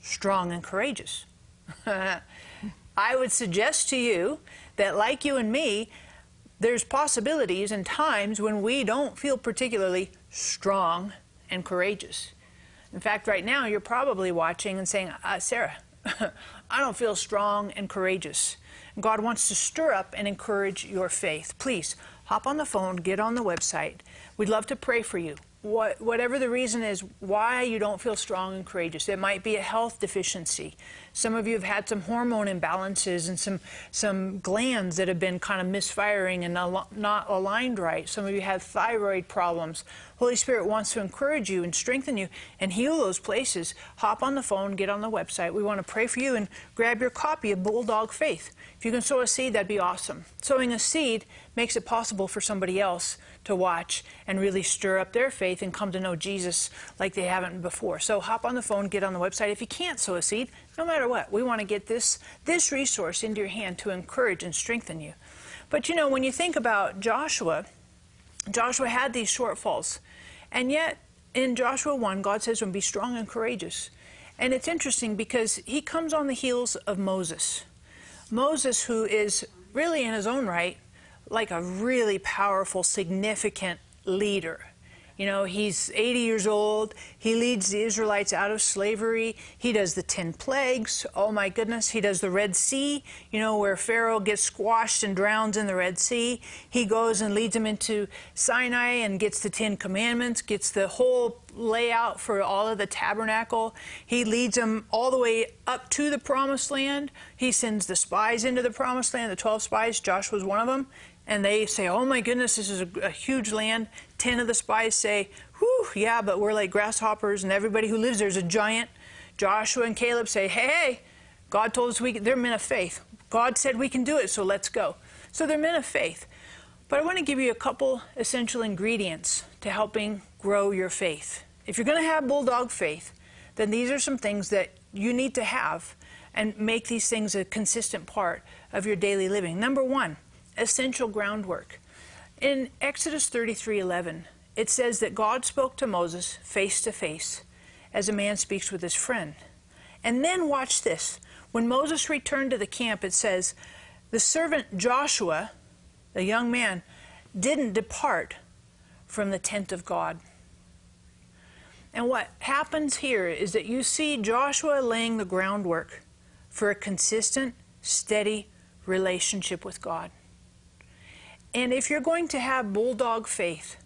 strong 0.00 0.52
and 0.52 0.62
courageous? 0.62 1.26
I 1.86 3.16
would 3.16 3.32
suggest 3.32 3.88
to 3.90 3.96
you 3.96 4.40
that, 4.76 4.96
like 4.96 5.24
you 5.24 5.36
and 5.36 5.52
me, 5.52 5.90
there's 6.58 6.84
possibilities 6.84 7.70
and 7.70 7.84
times 7.84 8.40
when 8.40 8.62
we 8.62 8.84
don't 8.84 9.18
feel 9.18 9.36
particularly 9.36 10.10
strong 10.36 11.12
and 11.50 11.64
courageous. 11.64 12.32
In 12.92 13.00
fact, 13.00 13.26
right 13.26 13.44
now 13.44 13.66
you're 13.66 13.80
probably 13.80 14.30
watching 14.30 14.78
and 14.78 14.88
saying, 14.88 15.12
uh, 15.24 15.38
Sarah, 15.38 15.78
I 16.70 16.80
don't 16.80 16.96
feel 16.96 17.16
strong 17.16 17.72
and 17.72 17.88
courageous. 17.88 18.56
God 19.00 19.20
wants 19.20 19.48
to 19.48 19.54
stir 19.54 19.92
up 19.92 20.14
and 20.16 20.28
encourage 20.28 20.84
your 20.84 21.08
faith. 21.08 21.54
Please 21.58 21.96
hop 22.24 22.46
on 22.46 22.56
the 22.56 22.64
phone, 22.64 22.96
get 22.96 23.18
on 23.18 23.34
the 23.34 23.42
website. 23.42 24.00
We'd 24.36 24.48
love 24.48 24.66
to 24.66 24.76
pray 24.76 25.02
for 25.02 25.18
you 25.18 25.36
what, 25.66 26.00
whatever 26.00 26.38
the 26.38 26.48
reason 26.48 26.82
is 26.82 27.02
why 27.18 27.62
you 27.62 27.78
don't 27.78 28.00
feel 28.00 28.14
strong 28.14 28.54
and 28.54 28.64
courageous. 28.64 29.08
It 29.08 29.18
might 29.18 29.42
be 29.42 29.56
a 29.56 29.62
health 29.62 29.98
deficiency. 29.98 30.76
Some 31.16 31.34
of 31.34 31.46
you 31.46 31.54
have 31.54 31.62
had 31.62 31.88
some 31.88 32.02
hormone 32.02 32.46
imbalances 32.46 33.26
and 33.26 33.40
some, 33.40 33.60
some 33.90 34.38
glands 34.40 34.96
that 34.96 35.08
have 35.08 35.18
been 35.18 35.38
kind 35.38 35.62
of 35.62 35.66
misfiring 35.66 36.44
and 36.44 36.52
not 36.52 37.26
aligned 37.30 37.78
right. 37.78 38.06
Some 38.06 38.26
of 38.26 38.34
you 38.34 38.42
have 38.42 38.62
thyroid 38.62 39.26
problems. 39.26 39.82
Holy 40.18 40.36
Spirit 40.36 40.66
wants 40.66 40.92
to 40.92 41.00
encourage 41.00 41.48
you 41.48 41.64
and 41.64 41.74
strengthen 41.74 42.18
you 42.18 42.28
and 42.60 42.74
heal 42.74 42.98
those 42.98 43.18
places. 43.18 43.74
Hop 43.96 44.22
on 44.22 44.34
the 44.34 44.42
phone, 44.42 44.76
get 44.76 44.90
on 44.90 45.00
the 45.00 45.10
website. 45.10 45.54
We 45.54 45.62
want 45.62 45.78
to 45.78 45.90
pray 45.90 46.06
for 46.06 46.20
you 46.20 46.36
and 46.36 46.48
grab 46.74 47.00
your 47.00 47.08
copy 47.08 47.50
of 47.50 47.62
Bulldog 47.62 48.12
Faith. 48.12 48.54
If 48.78 48.84
you 48.84 48.92
can 48.92 49.00
sow 49.00 49.20
a 49.20 49.26
seed, 49.26 49.54
that'd 49.54 49.68
be 49.68 49.78
awesome. 49.78 50.26
Sowing 50.42 50.70
a 50.70 50.78
seed 50.78 51.24
makes 51.54 51.76
it 51.76 51.86
possible 51.86 52.28
for 52.28 52.42
somebody 52.42 52.78
else 52.78 53.16
to 53.44 53.56
watch 53.56 54.04
and 54.26 54.40
really 54.40 54.62
stir 54.62 54.98
up 54.98 55.12
their 55.12 55.30
faith 55.30 55.62
and 55.62 55.72
come 55.72 55.92
to 55.92 56.00
know 56.00 56.16
Jesus 56.16 56.68
like 56.98 57.14
they 57.14 57.24
haven't 57.24 57.62
before. 57.62 57.98
So 57.98 58.20
hop 58.20 58.44
on 58.44 58.54
the 58.54 58.62
phone, 58.62 58.88
get 58.88 59.04
on 59.04 59.12
the 59.12 59.20
website. 59.20 59.50
If 59.50 59.60
you 59.60 59.66
can't 59.66 60.00
sow 60.00 60.16
a 60.16 60.22
seed, 60.22 60.50
no 60.76 60.84
matter 60.84 61.05
what, 61.08 61.32
we 61.32 61.42
want 61.42 61.60
to 61.60 61.66
get 61.66 61.86
this 61.86 62.18
this 62.44 62.72
resource 62.72 63.22
into 63.22 63.40
your 63.40 63.48
hand 63.48 63.78
to 63.78 63.90
encourage 63.90 64.42
and 64.42 64.54
strengthen 64.54 65.00
you. 65.00 65.14
But 65.70 65.88
you 65.88 65.94
know, 65.94 66.08
when 66.08 66.22
you 66.22 66.32
think 66.32 66.56
about 66.56 67.00
Joshua, 67.00 67.66
Joshua 68.50 68.88
had 68.88 69.12
these 69.12 69.28
shortfalls. 69.28 69.98
And 70.52 70.70
yet 70.70 70.98
in 71.34 71.56
Joshua 71.56 71.94
1, 71.94 72.22
God 72.22 72.42
says 72.42 72.60
to 72.60 72.64
him, 72.64 72.72
be 72.72 72.80
strong 72.80 73.16
and 73.16 73.28
courageous. 73.28 73.90
And 74.38 74.52
it's 74.52 74.68
interesting 74.68 75.16
because 75.16 75.56
he 75.66 75.80
comes 75.80 76.14
on 76.14 76.26
the 76.26 76.34
heels 76.34 76.76
of 76.76 76.98
Moses. 76.98 77.64
Moses, 78.30 78.84
who 78.84 79.04
is 79.04 79.46
really 79.72 80.04
in 80.04 80.14
his 80.14 80.26
own 80.26 80.46
right 80.46 80.78
like 81.28 81.50
a 81.50 81.60
really 81.60 82.18
powerful, 82.18 82.82
significant 82.82 83.80
leader. 84.04 84.66
You 85.16 85.24
know, 85.26 85.44
he's 85.44 85.90
80 85.94 86.18
years 86.18 86.46
old. 86.46 86.94
He 87.18 87.34
leads 87.34 87.70
the 87.70 87.82
Israelites 87.82 88.32
out 88.32 88.50
of 88.50 88.60
slavery. 88.60 89.36
He 89.56 89.72
does 89.72 89.94
the 89.94 90.02
10 90.02 90.34
plagues. 90.34 91.06
Oh 91.14 91.32
my 91.32 91.48
goodness. 91.48 91.90
He 91.90 92.00
does 92.00 92.20
the 92.20 92.30
Red 92.30 92.54
Sea, 92.54 93.02
you 93.30 93.40
know, 93.40 93.56
where 93.56 93.76
Pharaoh 93.76 94.20
gets 94.20 94.42
squashed 94.42 95.02
and 95.02 95.16
drowns 95.16 95.56
in 95.56 95.66
the 95.66 95.74
Red 95.74 95.98
Sea. 95.98 96.40
He 96.68 96.84
goes 96.84 97.20
and 97.22 97.34
leads 97.34 97.54
them 97.54 97.66
into 97.66 98.08
Sinai 98.34 98.90
and 98.90 99.18
gets 99.18 99.40
the 99.40 99.50
10 99.50 99.78
commandments, 99.78 100.42
gets 100.42 100.70
the 100.70 100.88
whole 100.88 101.40
layout 101.54 102.20
for 102.20 102.42
all 102.42 102.68
of 102.68 102.76
the 102.76 102.86
tabernacle. 102.86 103.74
He 104.04 104.24
leads 104.24 104.56
them 104.56 104.84
all 104.90 105.10
the 105.10 105.18
way 105.18 105.46
up 105.66 105.88
to 105.90 106.10
the 106.10 106.18
promised 106.18 106.70
land. 106.70 107.10
He 107.34 107.52
sends 107.52 107.86
the 107.86 107.96
spies 107.96 108.44
into 108.44 108.60
the 108.60 108.70
promised 108.70 109.14
land, 109.14 109.32
the 109.32 109.36
12 109.36 109.62
spies. 109.62 109.98
Joshua's 109.98 110.44
one 110.44 110.60
of 110.60 110.66
them 110.66 110.88
and 111.26 111.44
they 111.44 111.66
say, 111.66 111.88
"Oh 111.88 112.04
my 112.04 112.20
goodness, 112.20 112.56
this 112.56 112.70
is 112.70 112.80
a, 112.82 112.88
a, 113.02 113.10
huge 113.10 113.52
land." 113.52 113.88
Ten 114.18 114.40
of 114.40 114.46
the 114.46 114.54
spies 114.54 114.94
say, 114.94 115.30
"Whew, 115.58 115.86
yeah, 115.94 116.22
but 116.22 116.40
we're 116.40 116.52
like 116.52 116.70
grasshoppers, 116.70 117.42
and 117.42 117.52
everybody 117.52 117.88
who 117.88 117.98
lives 117.98 118.18
there 118.18 118.28
is 118.28 118.36
a 118.36 118.42
giant." 118.42 118.90
Joshua 119.36 119.84
and 119.84 119.96
Caleb 119.96 120.28
say, 120.28 120.48
"Hey, 120.48 120.68
hey, 120.68 121.00
God 121.50 121.74
told 121.74 121.90
us 121.90 122.00
we 122.00 122.12
can, 122.12 122.24
they're 122.24 122.36
men 122.36 122.52
of 122.52 122.62
faith. 122.62 123.00
God 123.30 123.58
said 123.58 123.76
we 123.76 123.88
can 123.88 124.04
do 124.04 124.16
it, 124.18 124.30
so 124.30 124.42
let's 124.42 124.68
go." 124.68 124.96
So 125.32 125.46
they're 125.46 125.58
men 125.58 125.74
of 125.74 125.84
faith. 125.84 126.26
But 126.88 127.00
I 127.00 127.04
want 127.04 127.18
to 127.18 127.24
give 127.24 127.40
you 127.40 127.50
a 127.50 127.54
couple 127.54 128.02
essential 128.16 128.62
ingredients 128.62 129.44
to 129.60 129.70
helping 129.70 130.22
grow 130.38 130.70
your 130.70 130.88
faith. 130.88 131.42
If 131.66 131.76
you're 131.76 131.84
going 131.84 132.00
to 132.00 132.08
have 132.08 132.28
bulldog 132.28 132.70
faith, 132.70 133.12
then 133.56 133.70
these 133.70 133.90
are 133.90 133.98
some 133.98 134.16
things 134.16 134.50
that 134.50 134.70
you 134.92 135.12
need 135.12 135.34
to 135.34 135.44
have 135.44 135.96
and 136.32 136.56
make 136.58 136.86
these 136.86 137.08
things 137.08 137.34
a 137.34 137.44
consistent 137.44 138.06
part 138.06 138.44
of 138.72 138.86
your 138.86 138.94
daily 138.94 139.28
living. 139.28 139.58
Number 139.58 139.82
one 139.82 140.16
essential 140.56 141.08
groundwork. 141.08 141.80
In 142.40 142.70
Exodus 142.80 143.28
33:11, 143.28 144.24
it 144.56 144.70
says 144.70 145.00
that 145.00 145.14
God 145.14 145.44
spoke 145.44 145.76
to 145.76 145.86
Moses 145.86 146.38
face 146.42 146.80
to 146.82 146.92
face 146.92 147.42
as 147.92 148.08
a 148.08 148.12
man 148.12 148.36
speaks 148.36 148.70
with 148.70 148.82
his 148.82 148.94
friend. 148.94 149.34
And 150.04 150.24
then 150.24 150.48
watch 150.48 150.82
this. 150.82 151.18
When 151.52 151.66
Moses 151.66 152.10
returned 152.10 152.50
to 152.50 152.58
the 152.58 152.66
camp, 152.66 153.02
it 153.04 153.12
says, 153.12 153.54
the 154.10 154.20
servant 154.20 154.76
Joshua, 154.76 155.52
the 156.12 156.24
young 156.24 156.50
man, 156.50 156.82
didn't 157.38 157.72
depart 157.72 158.36
from 159.06 159.30
the 159.30 159.38
tent 159.38 159.72
of 159.72 159.84
God. 159.84 160.20
And 161.92 162.08
what 162.08 162.28
happens 162.40 162.96
here 162.96 163.26
is 163.28 163.52
that 163.52 163.64
you 163.64 163.82
see 163.82 164.16
Joshua 164.18 164.80
laying 164.80 165.16
the 165.16 165.24
groundwork 165.24 166.02
for 166.50 166.70
a 166.70 166.74
consistent, 166.74 167.54
steady 167.80 168.48
relationship 168.84 169.64
with 169.64 169.80
God. 169.80 170.10
And 171.56 171.72
if 171.72 171.88
you're 171.88 172.02
going 172.02 172.28
to 172.28 172.38
have 172.38 172.74
bulldog 172.74 173.26
faith, 173.26 173.78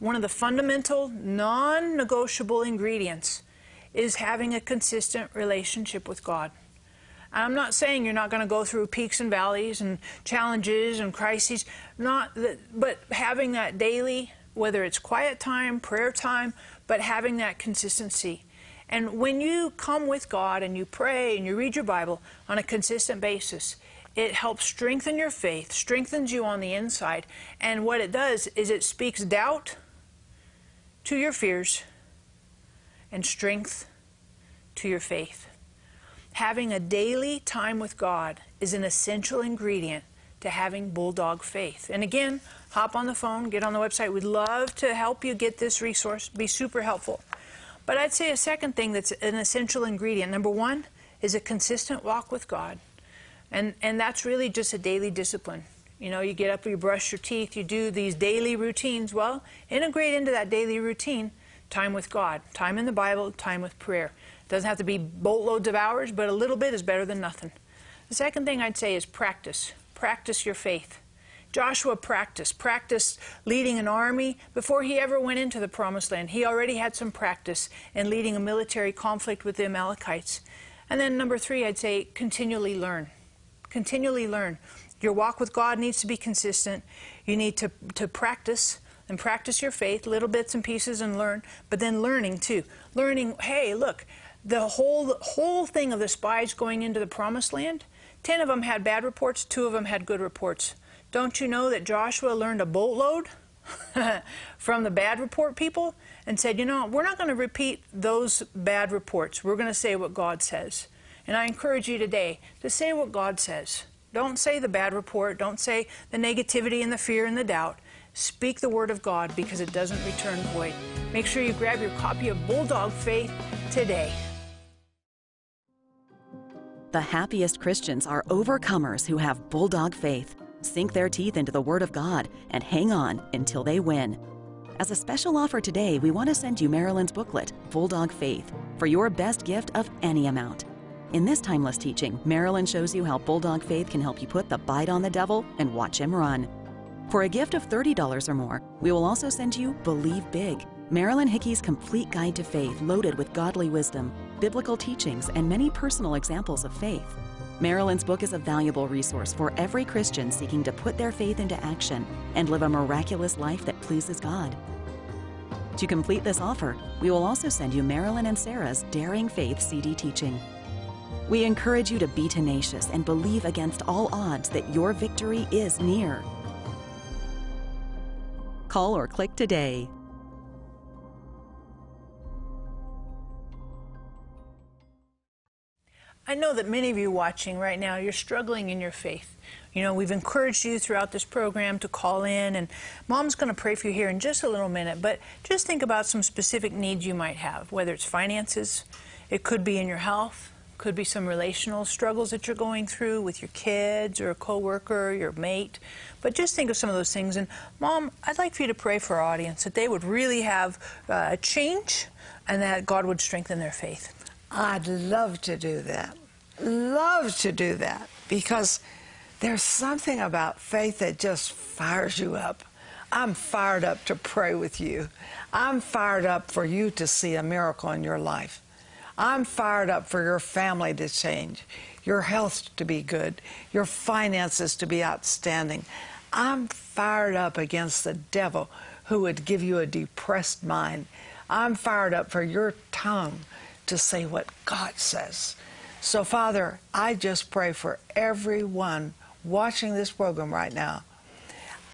one 0.00 0.16
of 0.16 0.22
the 0.22 0.28
fundamental, 0.28 1.08
non 1.08 1.96
negotiable 1.96 2.62
ingredients 2.62 3.44
is 3.94 4.16
having 4.16 4.56
a 4.56 4.60
consistent 4.60 5.30
relationship 5.32 6.08
with 6.08 6.24
God. 6.24 6.50
I'm 7.32 7.54
not 7.54 7.74
saying 7.74 8.04
you're 8.04 8.12
not 8.12 8.30
going 8.30 8.40
to 8.40 8.48
go 8.48 8.64
through 8.64 8.88
peaks 8.88 9.20
and 9.20 9.30
valleys 9.30 9.80
and 9.80 9.98
challenges 10.24 10.98
and 10.98 11.12
crises, 11.12 11.64
not 11.96 12.34
that, 12.34 12.58
but 12.74 12.98
having 13.12 13.52
that 13.52 13.78
daily, 13.78 14.32
whether 14.54 14.82
it's 14.82 14.98
quiet 14.98 15.38
time, 15.38 15.78
prayer 15.78 16.10
time, 16.10 16.54
but 16.88 17.00
having 17.00 17.36
that 17.36 17.56
consistency. 17.56 18.42
And 18.88 19.20
when 19.20 19.40
you 19.40 19.70
come 19.76 20.08
with 20.08 20.28
God 20.28 20.64
and 20.64 20.76
you 20.76 20.84
pray 20.84 21.36
and 21.36 21.46
you 21.46 21.54
read 21.54 21.76
your 21.76 21.84
Bible 21.84 22.20
on 22.48 22.58
a 22.58 22.64
consistent 22.64 23.20
basis, 23.20 23.76
it 24.14 24.32
helps 24.32 24.64
strengthen 24.64 25.16
your 25.16 25.30
faith, 25.30 25.72
strengthens 25.72 26.32
you 26.32 26.44
on 26.44 26.60
the 26.60 26.74
inside. 26.74 27.26
And 27.60 27.84
what 27.84 28.00
it 28.00 28.12
does 28.12 28.46
is 28.48 28.70
it 28.70 28.84
speaks 28.84 29.24
doubt 29.24 29.76
to 31.04 31.16
your 31.16 31.32
fears 31.32 31.82
and 33.10 33.24
strength 33.24 33.86
to 34.76 34.88
your 34.88 35.00
faith. 35.00 35.46
Having 36.34 36.72
a 36.72 36.80
daily 36.80 37.40
time 37.40 37.78
with 37.78 37.96
God 37.96 38.40
is 38.60 38.72
an 38.72 38.84
essential 38.84 39.40
ingredient 39.40 40.04
to 40.40 40.50
having 40.50 40.90
bulldog 40.90 41.42
faith. 41.42 41.90
And 41.92 42.02
again, 42.02 42.40
hop 42.70 42.96
on 42.96 43.06
the 43.06 43.14
phone, 43.14 43.48
get 43.48 43.62
on 43.62 43.72
the 43.72 43.78
website. 43.78 44.12
We'd 44.12 44.24
love 44.24 44.74
to 44.76 44.94
help 44.94 45.24
you 45.24 45.34
get 45.34 45.58
this 45.58 45.80
resource, 45.80 46.28
be 46.28 46.46
super 46.46 46.82
helpful. 46.82 47.20
But 47.86 47.96
I'd 47.96 48.12
say 48.12 48.30
a 48.30 48.36
second 48.36 48.76
thing 48.76 48.92
that's 48.92 49.12
an 49.12 49.34
essential 49.34 49.84
ingredient 49.84 50.30
number 50.30 50.50
one 50.50 50.86
is 51.20 51.34
a 51.34 51.40
consistent 51.40 52.04
walk 52.04 52.32
with 52.32 52.48
God. 52.48 52.78
And, 53.52 53.74
and 53.82 54.00
that's 54.00 54.24
really 54.24 54.48
just 54.48 54.72
a 54.72 54.78
daily 54.78 55.10
discipline. 55.10 55.64
You 55.98 56.10
know, 56.10 56.20
you 56.20 56.32
get 56.32 56.50
up, 56.50 56.66
you 56.66 56.76
brush 56.76 57.12
your 57.12 57.18
teeth, 57.20 57.56
you 57.56 57.62
do 57.62 57.90
these 57.90 58.14
daily 58.14 58.56
routines. 58.56 59.14
Well, 59.14 59.44
integrate 59.70 60.14
into 60.14 60.32
that 60.32 60.50
daily 60.50 60.80
routine 60.80 61.30
time 61.70 61.92
with 61.92 62.10
God, 62.10 62.42
time 62.52 62.76
in 62.76 62.86
the 62.86 62.92
Bible, 62.92 63.30
time 63.30 63.62
with 63.62 63.78
prayer. 63.78 64.12
It 64.40 64.48
doesn't 64.48 64.68
have 64.68 64.78
to 64.78 64.84
be 64.84 64.98
boatloads 64.98 65.68
of 65.68 65.74
hours, 65.74 66.10
but 66.10 66.28
a 66.28 66.32
little 66.32 66.56
bit 66.56 66.74
is 66.74 66.82
better 66.82 67.06
than 67.06 67.20
nothing. 67.20 67.52
The 68.08 68.14
second 68.14 68.46
thing 68.46 68.60
I'd 68.60 68.76
say 68.76 68.96
is 68.96 69.06
practice. 69.06 69.72
Practice 69.94 70.44
your 70.44 70.54
faith. 70.54 70.98
Joshua 71.52 71.96
practiced, 71.96 72.58
practiced 72.58 73.18
leading 73.44 73.78
an 73.78 73.86
army 73.86 74.38
before 74.54 74.82
he 74.82 74.98
ever 74.98 75.20
went 75.20 75.38
into 75.38 75.60
the 75.60 75.68
promised 75.68 76.10
land. 76.10 76.30
He 76.30 76.44
already 76.44 76.76
had 76.76 76.96
some 76.96 77.12
practice 77.12 77.68
in 77.94 78.10
leading 78.10 78.34
a 78.34 78.40
military 78.40 78.92
conflict 78.92 79.44
with 79.44 79.56
the 79.56 79.66
Amalekites. 79.66 80.40
And 80.90 81.00
then 81.00 81.16
number 81.16 81.38
three, 81.38 81.64
I'd 81.64 81.78
say 81.78 82.08
continually 82.12 82.76
learn 82.78 83.10
continually 83.72 84.28
learn. 84.28 84.58
Your 85.00 85.14
walk 85.14 85.40
with 85.40 85.52
God 85.52 85.78
needs 85.78 86.00
to 86.02 86.06
be 86.06 86.16
consistent. 86.16 86.84
You 87.24 87.36
need 87.36 87.56
to, 87.56 87.70
to 87.94 88.06
practice 88.06 88.80
and 89.08 89.18
practice 89.18 89.62
your 89.62 89.70
faith, 89.70 90.06
little 90.06 90.28
bits 90.28 90.54
and 90.54 90.62
pieces, 90.62 91.00
and 91.00 91.18
learn, 91.18 91.42
but 91.70 91.80
then 91.80 92.02
learning 92.02 92.38
too. 92.38 92.62
Learning, 92.94 93.34
hey, 93.40 93.74
look, 93.74 94.06
the 94.44 94.68
whole, 94.68 95.16
whole 95.20 95.66
thing 95.66 95.92
of 95.92 95.98
the 95.98 96.06
spies 96.06 96.54
going 96.54 96.82
into 96.82 97.00
the 97.00 97.06
promised 97.06 97.52
land, 97.52 97.84
10 98.22 98.40
of 98.40 98.48
them 98.48 98.62
had 98.62 98.84
bad 98.84 99.04
reports, 99.04 99.44
two 99.44 99.66
of 99.66 99.72
them 99.72 99.86
had 99.86 100.06
good 100.06 100.20
reports. 100.20 100.76
Don't 101.10 101.40
you 101.40 101.48
know 101.48 101.70
that 101.70 101.84
Joshua 101.84 102.32
learned 102.32 102.60
a 102.60 102.66
boatload 102.66 103.28
from 104.58 104.84
the 104.84 104.90
bad 104.90 105.18
report 105.18 105.56
people 105.56 105.94
and 106.26 106.38
said, 106.38 106.58
you 106.58 106.64
know, 106.64 106.86
we're 106.86 107.02
not 107.02 107.18
going 107.18 107.28
to 107.28 107.34
repeat 107.34 107.82
those 107.92 108.42
bad 108.54 108.92
reports. 108.92 109.42
We're 109.42 109.56
going 109.56 109.68
to 109.68 109.74
say 109.74 109.96
what 109.96 110.14
God 110.14 110.42
says. 110.42 110.88
And 111.26 111.36
I 111.36 111.46
encourage 111.46 111.88
you 111.88 111.98
today 111.98 112.40
to 112.60 112.70
say 112.70 112.92
what 112.92 113.12
God 113.12 113.38
says. 113.38 113.84
Don't 114.12 114.38
say 114.38 114.58
the 114.58 114.68
bad 114.68 114.92
report. 114.92 115.38
Don't 115.38 115.58
say 115.58 115.86
the 116.10 116.18
negativity 116.18 116.82
and 116.82 116.92
the 116.92 116.98
fear 116.98 117.26
and 117.26 117.36
the 117.36 117.44
doubt. 117.44 117.78
Speak 118.14 118.60
the 118.60 118.68
word 118.68 118.90
of 118.90 119.00
God 119.00 119.34
because 119.34 119.60
it 119.60 119.72
doesn't 119.72 120.04
return 120.04 120.38
void. 120.52 120.74
Make 121.12 121.26
sure 121.26 121.42
you 121.42 121.54
grab 121.54 121.80
your 121.80 121.90
copy 121.98 122.28
of 122.28 122.46
Bulldog 122.46 122.92
Faith 122.92 123.32
today. 123.70 124.12
The 126.92 127.00
happiest 127.00 127.58
Christians 127.58 128.06
are 128.06 128.22
overcomers 128.24 129.06
who 129.06 129.16
have 129.16 129.48
bulldog 129.48 129.94
faith, 129.94 130.36
sink 130.60 130.92
their 130.92 131.08
teeth 131.08 131.38
into 131.38 131.50
the 131.50 131.62
Word 131.62 131.80
of 131.80 131.90
God, 131.90 132.28
and 132.50 132.62
hang 132.62 132.92
on 132.92 133.22
until 133.32 133.64
they 133.64 133.80
win. 133.80 134.18
As 134.78 134.90
a 134.90 134.94
special 134.94 135.38
offer 135.38 135.58
today, 135.58 135.98
we 135.98 136.10
want 136.10 136.28
to 136.28 136.34
send 136.34 136.60
you 136.60 136.68
Marilyn's 136.68 137.12
booklet, 137.12 137.54
Bulldog 137.70 138.12
Faith, 138.12 138.52
for 138.76 138.84
your 138.84 139.08
best 139.08 139.46
gift 139.46 139.70
of 139.74 139.88
any 140.02 140.26
amount. 140.26 140.66
In 141.12 141.26
this 141.26 141.42
timeless 141.42 141.76
teaching, 141.76 142.18
Marilyn 142.24 142.64
shows 142.64 142.94
you 142.94 143.04
how 143.04 143.18
Bulldog 143.18 143.62
Faith 143.62 143.90
can 143.90 144.00
help 144.00 144.22
you 144.22 144.26
put 144.26 144.48
the 144.48 144.56
bite 144.56 144.88
on 144.88 145.02
the 145.02 145.10
devil 145.10 145.44
and 145.58 145.74
watch 145.74 146.00
him 146.00 146.14
run. 146.14 146.48
For 147.10 147.24
a 147.24 147.28
gift 147.28 147.52
of 147.52 147.68
$30 147.68 148.30
or 148.30 148.34
more, 148.34 148.62
we 148.80 148.92
will 148.92 149.04
also 149.04 149.28
send 149.28 149.54
you 149.54 149.74
Believe 149.84 150.30
Big, 150.30 150.66
Marilyn 150.88 151.28
Hickey's 151.28 151.60
complete 151.60 152.10
guide 152.10 152.34
to 152.36 152.44
faith 152.44 152.80
loaded 152.80 153.18
with 153.18 153.30
godly 153.34 153.68
wisdom, 153.68 154.10
biblical 154.40 154.74
teachings, 154.74 155.28
and 155.34 155.46
many 155.46 155.68
personal 155.68 156.14
examples 156.14 156.64
of 156.64 156.74
faith. 156.74 157.04
Marilyn's 157.60 158.04
book 158.04 158.22
is 158.22 158.32
a 158.32 158.38
valuable 158.38 158.88
resource 158.88 159.34
for 159.34 159.52
every 159.58 159.84
Christian 159.84 160.32
seeking 160.32 160.64
to 160.64 160.72
put 160.72 160.96
their 160.96 161.12
faith 161.12 161.40
into 161.40 161.62
action 161.62 162.06
and 162.36 162.48
live 162.48 162.62
a 162.62 162.68
miraculous 162.70 163.36
life 163.36 163.66
that 163.66 163.78
pleases 163.82 164.18
God. 164.18 164.56
To 165.76 165.86
complete 165.86 166.24
this 166.24 166.40
offer, 166.40 166.74
we 167.02 167.10
will 167.10 167.22
also 167.22 167.50
send 167.50 167.74
you 167.74 167.82
Marilyn 167.82 168.26
and 168.26 168.38
Sarah's 168.38 168.86
Daring 168.90 169.28
Faith 169.28 169.60
CD 169.60 169.94
teaching. 169.94 170.40
We 171.32 171.44
encourage 171.44 171.90
you 171.90 171.98
to 171.98 172.08
be 172.08 172.28
tenacious 172.28 172.90
and 172.90 173.06
believe 173.06 173.46
against 173.46 173.80
all 173.88 174.10
odds 174.12 174.50
that 174.50 174.68
your 174.74 174.92
victory 174.92 175.48
is 175.50 175.80
near. 175.80 176.22
Call 178.68 178.94
or 178.94 179.06
click 179.06 179.34
today. 179.34 179.88
I 186.26 186.34
know 186.34 186.52
that 186.52 186.68
many 186.68 186.90
of 186.90 186.98
you 186.98 187.10
watching 187.10 187.58
right 187.58 187.80
now, 187.80 187.96
you're 187.96 188.12
struggling 188.12 188.68
in 188.68 188.78
your 188.78 188.92
faith. 188.92 189.34
You 189.72 189.82
know, 189.82 189.94
we've 189.94 190.10
encouraged 190.10 190.66
you 190.66 190.78
throughout 190.78 191.12
this 191.12 191.24
program 191.24 191.78
to 191.78 191.88
call 191.88 192.24
in, 192.24 192.54
and 192.54 192.68
Mom's 193.08 193.36
going 193.36 193.48
to 193.48 193.58
pray 193.58 193.74
for 193.74 193.88
you 193.88 193.94
here 193.94 194.10
in 194.10 194.20
just 194.20 194.42
a 194.42 194.50
little 194.50 194.68
minute. 194.68 195.00
But 195.00 195.18
just 195.44 195.66
think 195.66 195.82
about 195.82 196.04
some 196.04 196.22
specific 196.22 196.74
needs 196.74 197.06
you 197.06 197.14
might 197.14 197.36
have, 197.36 197.72
whether 197.72 197.94
it's 197.94 198.04
finances, 198.04 198.84
it 199.30 199.42
could 199.42 199.64
be 199.64 199.78
in 199.78 199.88
your 199.88 199.96
health, 199.96 200.51
could 200.82 200.94
be 200.96 201.04
some 201.04 201.26
relational 201.26 201.84
struggles 201.84 202.30
that 202.30 202.48
you're 202.48 202.56
going 202.56 202.88
through 202.88 203.22
with 203.22 203.40
your 203.40 203.50
kids 203.54 204.20
or 204.20 204.30
a 204.30 204.34
coworker, 204.34 205.12
your 205.12 205.30
mate. 205.30 205.78
But 206.20 206.34
just 206.34 206.56
think 206.56 206.70
of 206.70 206.76
some 206.76 206.90
of 206.90 206.96
those 206.96 207.12
things. 207.12 207.36
And 207.36 207.46
Mom, 207.78 208.10
I'd 208.24 208.36
like 208.36 208.52
for 208.56 208.62
you 208.62 208.66
to 208.66 208.74
pray 208.74 208.98
for 208.98 209.18
our 209.18 209.22
audience 209.22 209.62
that 209.62 209.74
they 209.74 209.86
would 209.86 210.02
really 210.02 210.42
have 210.42 210.78
uh, 211.08 211.28
a 211.30 211.36
change 211.36 212.08
and 212.48 212.60
that 212.62 212.84
God 212.84 213.06
would 213.06 213.20
strengthen 213.20 213.60
their 213.60 213.70
faith. 213.70 214.12
I'd 214.50 214.88
love 214.88 215.40
to 215.42 215.56
do 215.56 215.82
that. 215.82 216.16
Love 216.60 217.36
to 217.38 217.52
do 217.52 217.76
that 217.76 218.08
because 218.28 218.80
there's 219.38 219.62
something 219.62 220.18
about 220.18 220.60
faith 220.60 220.98
that 220.98 221.16
just 221.16 221.52
fires 221.52 222.18
you 222.18 222.34
up. 222.34 222.64
I'm 223.12 223.34
fired 223.34 223.84
up 223.84 224.04
to 224.06 224.16
pray 224.16 224.56
with 224.56 224.80
you. 224.80 225.10
I'm 225.52 225.80
fired 225.80 226.26
up 226.26 226.50
for 226.50 226.64
you 226.64 226.90
to 226.90 227.06
see 227.06 227.36
a 227.36 227.42
miracle 227.44 227.92
in 227.92 228.02
your 228.02 228.18
life. 228.18 228.61
I'm 229.22 229.44
fired 229.44 229.88
up 229.88 230.08
for 230.08 230.20
your 230.20 230.40
family 230.40 230.92
to 230.94 231.08
change, 231.08 231.62
your 232.02 232.22
health 232.22 232.74
to 232.74 232.84
be 232.84 233.02
good, 233.02 233.40
your 233.72 233.84
finances 233.84 234.74
to 234.74 234.86
be 234.86 235.04
outstanding. 235.04 235.84
I'm 236.32 236.66
fired 236.66 237.36
up 237.36 237.56
against 237.56 238.02
the 238.02 238.14
devil 238.14 238.68
who 239.04 239.20
would 239.20 239.44
give 239.44 239.62
you 239.62 239.78
a 239.78 239.86
depressed 239.86 240.64
mind. 240.64 241.06
I'm 241.48 241.76
fired 241.76 242.12
up 242.12 242.32
for 242.32 242.42
your 242.42 242.74
tongue 242.90 243.38
to 243.86 243.96
say 243.96 244.26
what 244.26 244.48
God 244.64 244.98
says. 244.98 245.54
So, 246.00 246.24
Father, 246.24 246.80
I 246.92 247.14
just 247.14 247.52
pray 247.52 247.72
for 247.72 248.00
everyone 248.16 249.14
watching 249.44 249.94
this 249.94 250.10
program 250.10 250.52
right 250.52 250.72
now. 250.72 251.04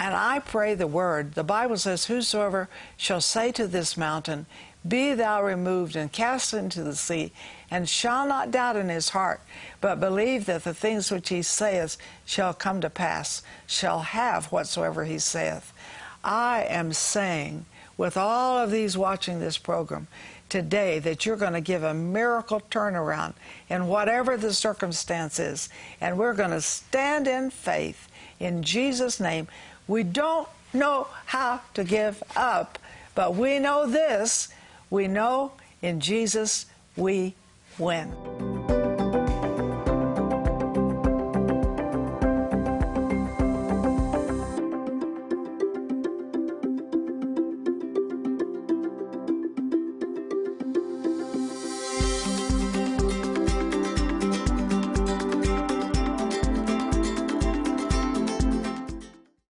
And 0.00 0.14
I 0.14 0.38
pray 0.38 0.74
the 0.74 0.86
word. 0.86 1.34
The 1.34 1.44
Bible 1.44 1.76
says, 1.76 2.06
Whosoever 2.06 2.70
shall 2.96 3.20
say 3.20 3.52
to 3.52 3.66
this 3.66 3.98
mountain, 3.98 4.46
Be 4.86 5.14
thou 5.14 5.42
removed 5.42 5.96
and 5.96 6.12
cast 6.12 6.54
into 6.54 6.82
the 6.82 6.94
sea, 6.94 7.32
and 7.70 7.88
shall 7.88 8.26
not 8.26 8.50
doubt 8.50 8.76
in 8.76 8.88
his 8.88 9.10
heart, 9.10 9.40
but 9.80 10.00
believe 10.00 10.46
that 10.46 10.64
the 10.64 10.74
things 10.74 11.10
which 11.10 11.28
he 11.28 11.42
saith 11.42 11.96
shall 12.24 12.54
come 12.54 12.80
to 12.80 12.90
pass, 12.90 13.42
shall 13.66 14.00
have 14.00 14.46
whatsoever 14.46 15.04
he 15.04 15.18
saith. 15.18 15.72
I 16.22 16.64
am 16.68 16.92
saying, 16.92 17.66
with 17.96 18.16
all 18.16 18.58
of 18.58 18.70
these 18.70 18.96
watching 18.96 19.40
this 19.40 19.58
program, 19.58 20.06
today 20.48 20.98
that 21.00 21.26
you're 21.26 21.36
going 21.36 21.52
to 21.52 21.60
give 21.60 21.82
a 21.82 21.94
miracle 21.94 22.62
turnaround 22.70 23.34
in 23.68 23.86
whatever 23.86 24.36
the 24.36 24.52
circumstance 24.52 25.38
is. 25.38 25.68
And 26.00 26.18
we're 26.18 26.34
going 26.34 26.50
to 26.50 26.60
stand 26.60 27.26
in 27.26 27.50
faith 27.50 28.08
in 28.40 28.62
Jesus' 28.62 29.20
name. 29.20 29.48
We 29.86 30.02
don't 30.02 30.48
know 30.72 31.08
how 31.26 31.60
to 31.74 31.84
give 31.84 32.22
up, 32.36 32.78
but 33.14 33.34
we 33.34 33.58
know 33.58 33.86
this. 33.86 34.48
We 34.90 35.08
know 35.08 35.52
in 35.82 36.00
Jesus 36.00 36.66
we 36.96 37.34
win. 37.78 38.47